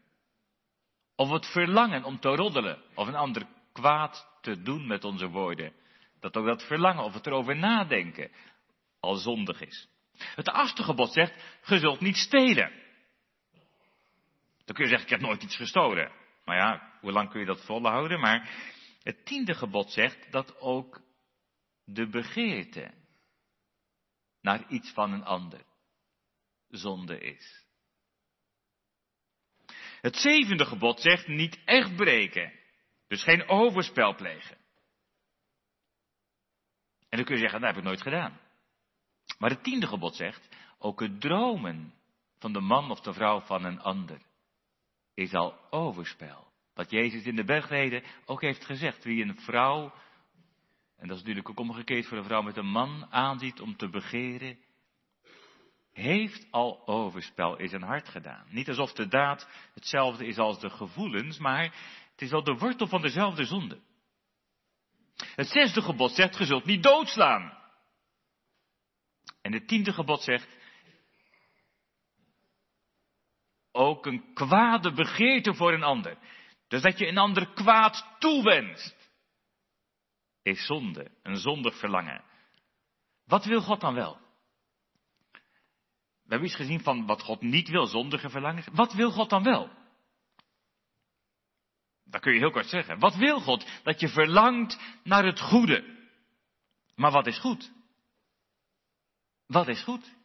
of 1.16 1.31
het 1.31 1.47
verlangen 1.47 2.05
om 2.05 2.21
te 2.21 2.28
roddelen, 2.28 2.83
of 2.95 3.09
een 3.09 3.14
ander 3.14 3.47
kwaad 3.73 4.38
te 4.40 4.62
doen 4.62 4.87
met 4.87 5.05
onze 5.05 5.28
woorden, 5.28 5.73
dat 6.21 6.37
ook 6.37 6.47
dat 6.47 6.66
verlangen 6.66 7.05
of 7.05 7.14
het 7.14 7.26
erover 7.26 7.57
nadenken 7.57 8.31
al 9.00 9.14
zondig 9.14 9.61
is. 9.61 9.88
Het 10.16 10.49
achtste 10.49 10.83
gebod 10.83 11.12
zegt, 11.12 11.59
ge 11.61 11.78
zult 11.78 12.00
niet 12.00 12.16
stelen. 12.16 12.86
Dan 14.66 14.75
kun 14.75 14.85
je 14.85 14.90
zeggen, 14.90 15.08
ik 15.08 15.12
heb 15.12 15.20
nooit 15.20 15.42
iets 15.42 15.56
gestolen. 15.56 16.12
Maar 16.44 16.56
ja, 16.56 16.99
hoe 17.00 17.12
lang 17.12 17.30
kun 17.30 17.40
je 17.40 17.46
dat 17.46 17.64
volhouden? 17.64 18.20
Maar 18.20 18.50
het 19.02 19.25
tiende 19.25 19.54
gebod 19.54 19.90
zegt 19.90 20.32
dat 20.32 20.61
ook 20.61 21.00
de 21.85 22.08
begeerte 22.08 22.94
naar 24.40 24.68
iets 24.68 24.92
van 24.92 25.12
een 25.12 25.25
ander 25.25 25.64
zonde 26.68 27.18
is. 27.18 27.64
Het 30.00 30.16
zevende 30.16 30.64
gebod 30.64 31.00
zegt 31.00 31.26
niet 31.26 31.58
echt 31.64 31.96
breken. 31.96 32.52
Dus 33.08 33.23
geen 33.23 33.49
overspel 33.49 34.14
plegen. 34.14 34.56
En 37.08 37.16
dan 37.16 37.25
kun 37.25 37.35
je 37.35 37.40
zeggen, 37.40 37.61
dat 37.61 37.68
heb 37.68 37.78
ik 37.78 37.85
nooit 37.85 38.02
gedaan. 38.02 38.40
Maar 39.38 39.50
het 39.50 39.62
tiende 39.62 39.87
gebod 39.87 40.16
zegt, 40.16 40.49
ook 40.78 41.00
het 41.00 41.20
dromen 41.20 41.94
van 42.38 42.52
de 42.52 42.61
man 42.61 42.90
of 42.90 43.00
de 43.00 43.12
vrouw 43.12 43.40
van 43.40 43.64
een 43.64 43.80
ander 43.80 44.25
is 45.16 45.35
al 45.35 45.58
overspel. 45.70 46.46
Wat 46.75 46.90
Jezus 46.90 47.25
in 47.25 47.37
de 47.37 47.44
bergreden 47.44 48.02
ook 48.25 48.40
heeft 48.40 48.64
gezegd. 48.64 49.04
Wie 49.04 49.23
een 49.23 49.40
vrouw, 49.40 49.94
en 50.96 51.08
dat 51.08 51.16
is 51.16 51.23
natuurlijk 51.23 51.49
ook 51.49 51.58
omgekeerd 51.58 52.06
voor 52.06 52.18
een 52.18 52.25
vrouw 52.25 52.42
met 52.42 52.56
een 52.56 52.70
man 52.70 53.06
aanziet 53.11 53.61
om 53.61 53.76
te 53.76 53.88
begeren, 53.88 54.58
heeft 55.92 56.46
al 56.50 56.87
overspel 56.87 57.58
in 57.58 57.68
zijn 57.68 57.82
hart 57.82 58.08
gedaan. 58.08 58.46
Niet 58.49 58.68
alsof 58.68 58.92
de 58.92 59.08
daad 59.08 59.49
hetzelfde 59.75 60.26
is 60.26 60.38
als 60.38 60.61
de 60.61 60.70
gevoelens, 60.70 61.38
maar 61.38 61.62
het 62.11 62.23
is 62.23 62.32
al 62.32 62.44
de 62.44 62.54
wortel 62.54 62.87
van 62.87 63.02
dezelfde 63.02 63.44
zonde. 63.44 63.80
Het 65.16 65.49
zesde 65.49 65.82
gebod 65.82 66.12
zegt, 66.12 66.38
je 66.38 66.44
zult 66.44 66.64
niet 66.64 66.82
doodslaan. 66.82 67.58
En 69.42 69.52
het 69.52 69.68
tiende 69.68 69.92
gebod 69.92 70.23
zegt, 70.23 70.49
ook 73.76 74.06
een 74.06 74.33
kwade 74.35 74.92
begeerte 74.92 75.54
voor 75.54 75.73
een 75.73 75.83
ander. 75.83 76.18
Dus 76.68 76.83
dat 76.83 76.99
je 76.99 77.06
een 77.06 77.18
ander 77.18 77.52
kwaad 77.52 78.16
toewenst, 78.18 78.97
is 80.42 80.66
zonde, 80.66 81.11
een 81.23 81.37
zondig 81.37 81.78
verlangen. 81.78 82.25
Wat 83.25 83.45
wil 83.45 83.61
God 83.61 83.80
dan 83.80 83.95
wel? 83.95 84.18
We 86.23 86.33
hebben 86.33 86.49
iets 86.49 86.56
gezien 86.56 86.80
van 86.80 87.06
wat 87.06 87.23
God 87.23 87.40
niet 87.40 87.68
wil, 87.68 87.87
zondige 87.87 88.30
verlangens. 88.30 88.66
Wat 88.73 88.92
wil 88.92 89.11
God 89.11 89.30
dan 89.30 89.42
wel? 89.42 89.71
Dat 92.04 92.21
kun 92.21 92.33
je 92.33 92.38
heel 92.38 92.50
kort 92.50 92.66
zeggen. 92.66 92.99
Wat 92.99 93.16
wil 93.16 93.40
God? 93.40 93.66
Dat 93.83 94.00
je 94.00 94.09
verlangt 94.09 94.99
naar 95.02 95.25
het 95.25 95.40
goede. 95.40 96.09
Maar 96.95 97.11
wat 97.11 97.26
is 97.26 97.38
goed? 97.38 97.73
Wat 99.47 99.68
is 99.68 99.83
goed? 99.83 100.15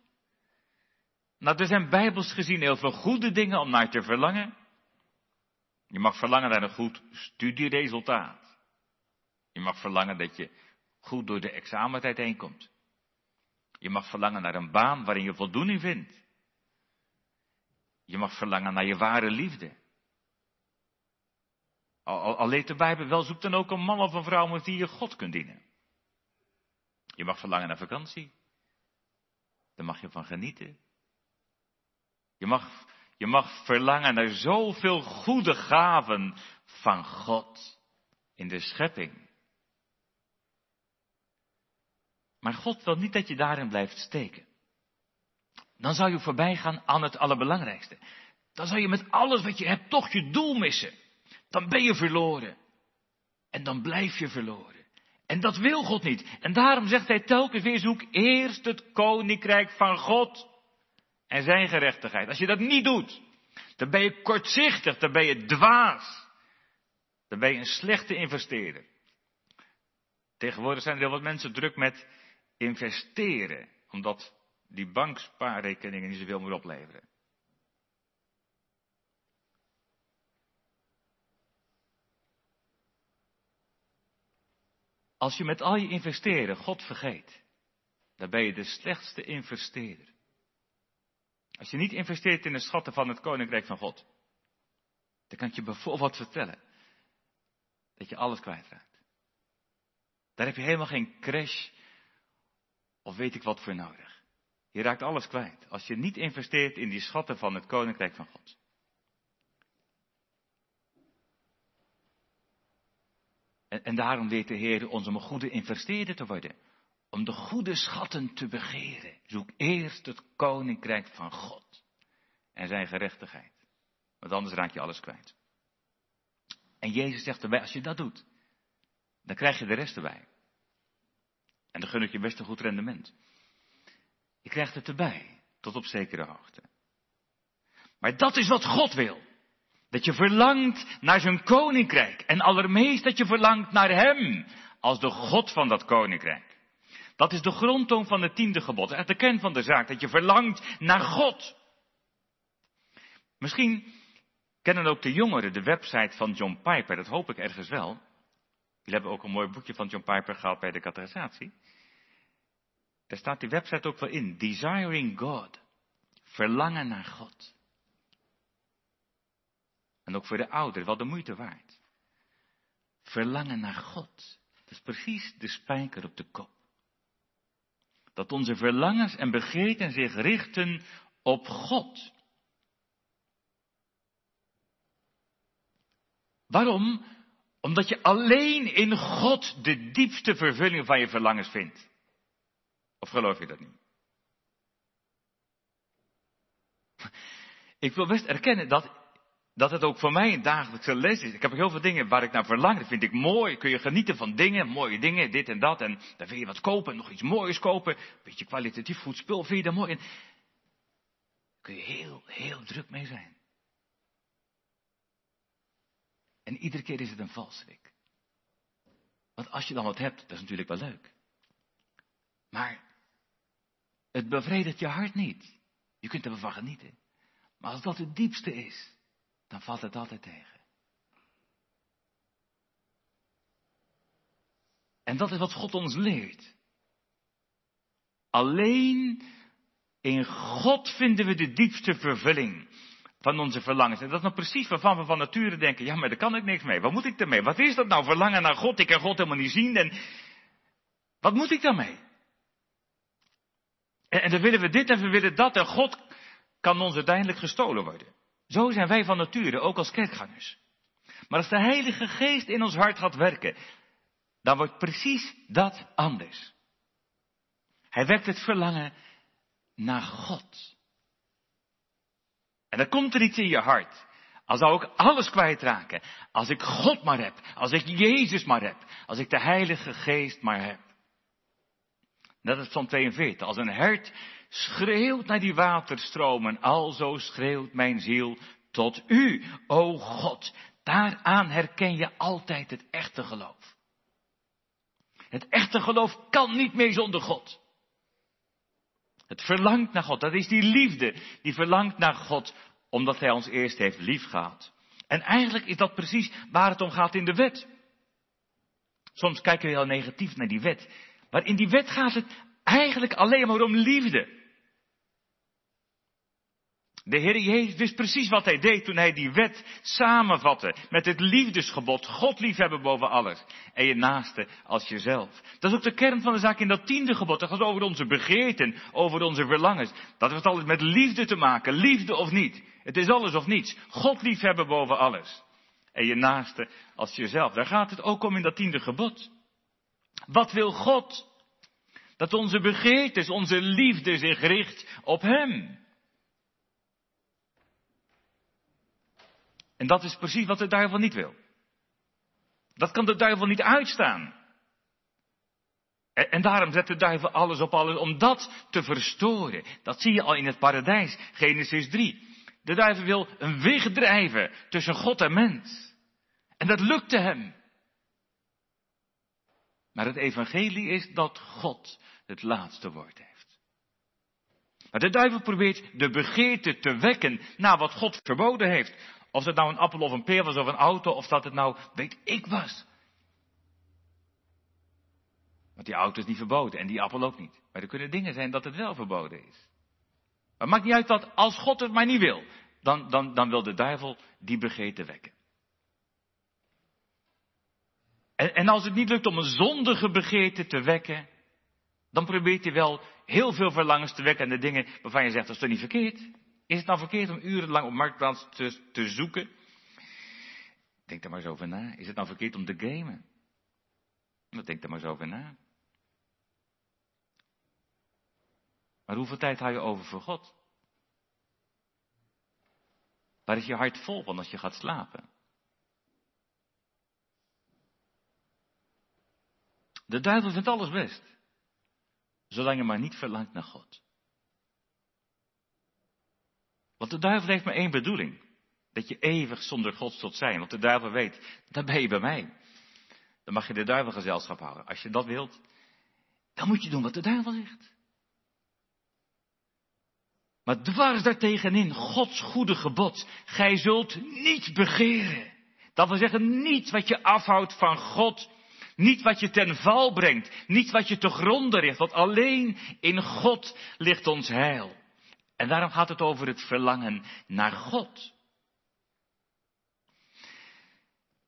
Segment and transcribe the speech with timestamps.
[1.41, 4.57] Nou, er zijn bijbels gezien heel veel goede dingen om naar te verlangen.
[5.87, 8.57] Je mag verlangen naar een goed studieresultaat.
[9.51, 10.51] Je mag verlangen dat je
[10.99, 12.69] goed door de examentijd heen komt.
[13.79, 16.27] Je mag verlangen naar een baan waarin je voldoening vindt.
[18.05, 19.77] Je mag verlangen naar je ware liefde.
[22.03, 24.87] Al, de Bijbel wel, zoek dan ook een man of een vrouw met wie je
[24.87, 25.61] God kunt dienen.
[27.05, 28.33] Je mag verlangen naar vakantie.
[29.75, 30.79] Daar mag je van genieten.
[32.41, 32.85] Je mag,
[33.17, 37.79] je mag verlangen naar zoveel goede gaven van God
[38.35, 39.29] in de schepping.
[42.39, 44.45] Maar God wil niet dat je daarin blijft steken.
[45.77, 47.97] Dan zou je voorbij gaan aan het allerbelangrijkste.
[48.53, 50.93] Dan zou je met alles wat je hebt toch je doel missen.
[51.49, 52.57] Dan ben je verloren.
[53.49, 54.85] En dan blijf je verloren.
[55.25, 56.37] En dat wil God niet.
[56.39, 60.50] En daarom zegt hij telkens weer zoek eerst het koninkrijk van God
[61.31, 62.27] en zijn gerechtigheid.
[62.27, 63.21] Als je dat niet doet,
[63.75, 66.27] dan ben je kortzichtig, dan ben je dwaas.
[67.27, 68.85] Dan ben je een slechte investeerder.
[70.37, 72.07] Tegenwoordig zijn er heel wat mensen druk met
[72.57, 74.33] investeren, omdat
[74.67, 77.09] die bankspaarrekeningen niet zoveel meer opleveren.
[85.17, 87.43] Als je met al je investeren God vergeet,
[88.15, 90.10] dan ben je de slechtste investeerder.
[91.61, 94.05] Als je niet investeert in de schatten van het koninkrijk van God,
[95.27, 96.59] dan kan ik je bijvoorbeeld vertellen
[97.95, 99.03] dat je alles kwijtraakt.
[100.35, 101.69] Daar heb je helemaal geen crash
[103.01, 104.23] of weet ik wat voor nodig.
[104.71, 108.27] Je raakt alles kwijt als je niet investeert in die schatten van het koninkrijk van
[108.27, 108.57] God.
[113.67, 116.55] En, en daarom weet de Heer ons om een goede investeerder te worden.
[117.11, 119.17] Om de goede schatten te begeren.
[119.25, 121.83] Zoek eerst het koninkrijk van God.
[122.53, 123.51] En zijn gerechtigheid.
[124.19, 125.35] Want anders raak je alles kwijt.
[126.79, 128.25] En Jezus zegt erbij, als je dat doet,
[129.23, 130.27] dan krijg je de rest erbij.
[131.71, 133.13] En dan gun ik je best een goed rendement.
[134.41, 136.61] Je krijgt het erbij, tot op zekere hoogte.
[137.99, 139.21] Maar dat is wat God wil.
[139.89, 142.21] Dat je verlangt naar zijn koninkrijk.
[142.21, 144.45] En allermeest dat je verlangt naar hem
[144.79, 146.50] als de God van dat koninkrijk.
[147.21, 148.91] Dat is de grondtoon van het tiende gebod.
[148.91, 149.87] Echt de kern van de zaak.
[149.87, 151.55] Dat je verlangt naar God.
[153.37, 153.93] Misschien
[154.61, 156.95] kennen ook de jongeren de website van John Piper.
[156.95, 157.87] Dat hoop ik ergens wel.
[157.87, 161.53] Jullie hebben ook een mooi boekje van John Piper gehad bij de catechisatie.
[163.07, 164.37] Daar staat die website ook wel in.
[164.37, 165.59] Desiring God.
[166.23, 167.55] Verlangen naar God.
[170.03, 171.79] En ook voor de ouderen wel de moeite waard.
[173.03, 174.39] Verlangen naar God.
[174.53, 176.59] Dat is precies de spijker op de kop.
[178.13, 180.81] Dat onze verlangens en begeerten zich richten
[181.21, 182.11] op God.
[186.47, 187.05] Waarom?
[187.61, 191.89] Omdat je alleen in God de diepste vervulling van je verlangens vindt.
[192.99, 193.79] Of geloof je dat niet?
[197.79, 199.00] Ik wil best erkennen dat,
[199.61, 201.33] dat het ook voor mij een dagelijkse les is.
[201.33, 202.79] Ik heb heel veel dingen waar ik naar verlang.
[202.79, 203.57] Dat vind ik mooi.
[203.57, 205.81] Kun je genieten van dingen, mooie dingen, dit en dat.
[205.81, 207.97] En dan wil je wat kopen, nog iets moois kopen.
[207.97, 209.91] Een beetje kwalitatief goed spul, vind je dat mooi.
[209.91, 209.99] En
[211.61, 213.35] kun je heel, heel druk mee zijn.
[216.43, 217.93] En iedere keer is het een valstrik.
[219.33, 221.13] Want als je dan wat hebt, dat is natuurlijk wel leuk.
[222.49, 222.83] Maar
[224.11, 225.59] het bevredigt je hart niet.
[225.99, 226.97] Je kunt er wel van genieten.
[227.57, 228.99] Maar als dat het diepste is,
[229.51, 230.59] dan valt het altijd tegen.
[235.03, 236.55] En dat is wat God ons leert.
[238.29, 239.23] Alleen
[240.01, 242.69] in God vinden we de diepste vervulling
[243.19, 244.01] van onze verlangens.
[244.01, 246.43] En dat is nou precies waarvan we van nature denken, ja, maar daar kan ik
[246.43, 246.79] niks mee.
[246.79, 247.41] Wat moet ik ermee?
[247.41, 248.79] Wat is dat nou, verlangen naar God?
[248.79, 249.75] Ik kan God helemaal niet zien.
[249.75, 249.91] En
[251.19, 251.99] wat moet ik daarmee?
[254.09, 255.55] En, en dan willen we dit en we willen dat.
[255.55, 255.97] En God
[256.59, 258.20] kan ons uiteindelijk gestolen worden.
[258.51, 260.57] Zo zijn wij van nature, ook als kerkgangers.
[261.27, 263.55] Maar als de Heilige Geest in ons hart gaat werken,
[264.41, 266.53] dan wordt precies dat anders.
[267.89, 268.93] Hij wekt het verlangen
[269.75, 270.75] naar God.
[272.69, 274.05] En dan komt er iets in je hart.
[274.45, 276.01] Als zou ik alles kwijtraken.
[276.31, 277.33] Als ik God maar heb.
[277.55, 278.77] Als ik Jezus maar heb.
[279.05, 280.79] Als ik de Heilige Geest maar heb.
[282.41, 283.47] Dat is Psalm 42.
[283.47, 284.11] Als een hert
[284.51, 288.37] schreeuwt naar die waterstromen, alzo schreeuwt mijn ziel
[288.71, 290.53] tot u, o God.
[290.83, 293.75] Daaraan herken je altijd het echte geloof.
[295.29, 297.59] Het echte geloof kan niet meer zonder God.
[299.27, 300.19] Het verlangt naar God.
[300.19, 302.53] Dat is die liefde die verlangt naar God
[302.89, 304.73] omdat Hij ons eerst heeft lief gehad.
[305.07, 307.67] En eigenlijk is dat precies waar het om gaat in de wet.
[309.13, 310.89] Soms kijken we heel negatief naar die wet.
[311.29, 314.40] Maar in die wet gaat het eigenlijk alleen maar om liefde.
[317.03, 321.19] De Heer Jezus wist precies wat hij deed toen hij die wet samenvatte met het
[321.19, 322.05] liefdesgebod.
[322.05, 323.43] God liefhebben boven alles.
[323.73, 325.41] En je naaste als jezelf.
[325.59, 327.39] Dat is ook de kern van de zaak in dat tiende gebod.
[327.39, 329.91] Dat gaat over onze begeerten, over onze verlangens.
[330.17, 331.73] Dat heeft alles met liefde te maken.
[331.73, 332.63] Liefde of niet.
[332.83, 333.77] Het is alles of niets.
[333.89, 335.43] God liefhebben boven alles.
[335.93, 337.53] En je naaste als jezelf.
[337.53, 339.29] Daar gaat het ook om in dat tiende gebod.
[340.25, 341.29] Wat wil God?
[342.17, 345.79] Dat onze begeertes, onze liefde zich richt op Hem.
[349.81, 351.35] En dat is precies wat de duivel niet wil.
[352.73, 354.33] Dat kan de duivel niet uitstaan.
[356.13, 359.63] En, daarom zet de duivel alles op alles om dat te verstoren.
[359.83, 362.27] Dat zie je al in het paradijs, Genesis 3.
[362.63, 365.93] De duivel wil een weg drijven tussen God en mens.
[366.57, 367.55] En dat lukte hem.
[369.93, 373.59] Maar het evangelie is dat God het laatste woord heeft.
[374.91, 379.19] Maar de duivel probeert de begeerte te wekken naar wat God verboden heeft.
[379.31, 381.53] Of het nou een appel of een peer was of een auto, of dat het
[381.53, 382.85] nou, weet ik was.
[385.73, 387.61] Want die auto is niet verboden en die appel ook niet.
[387.71, 389.69] Maar er kunnen dingen zijn dat het wel verboden is.
[390.57, 392.43] Maar het maakt niet uit dat als God het maar niet wil,
[392.81, 395.31] dan, dan, dan wil de duivel die begeerte wekken.
[398.35, 401.29] En, en als het niet lukt om een zondige begeerte te wekken,
[402.11, 405.47] dan probeert hij wel heel veel verlangens te wekken aan de dingen waarvan je zegt,
[405.47, 406.29] dat is toch niet verkeerd?
[406.71, 409.49] Is het nou verkeerd om urenlang op marktplaats te, te zoeken?
[411.05, 411.95] Denk daar maar eens over na.
[411.95, 413.25] Is het nou verkeerd om te gamen?
[414.49, 415.57] Nou, denk daar maar eens over na.
[419.05, 420.55] Maar hoeveel tijd hou je over voor God?
[423.43, 425.29] Waar is je hart vol van als je gaat slapen?
[430.05, 431.23] De duivel vindt alles best.
[432.47, 434.01] Zolang je maar niet verlangt naar God.
[437.01, 438.41] Want de duivel heeft maar één bedoeling.
[438.93, 440.59] Dat je eeuwig zonder God zult zijn.
[440.59, 442.53] Want de duivel weet, dan ben je bij mij.
[443.43, 444.85] Dan mag je de duivel gezelschap houden.
[444.85, 445.61] Als je dat wilt,
[446.53, 447.91] dan moet je doen wat de duivel zegt.
[450.63, 453.27] Maar dwars daartegenin, Gods goede gebod.
[453.45, 455.53] Gij zult niet begeren.
[455.93, 458.49] Dat wil zeggen, niet wat je afhoudt van God.
[458.95, 460.51] Niet wat je ten val brengt.
[460.67, 461.97] Niet wat je te gronden richt.
[461.97, 464.99] Want alleen in God ligt ons heil.
[465.61, 468.33] En daarom gaat het over het verlangen naar God.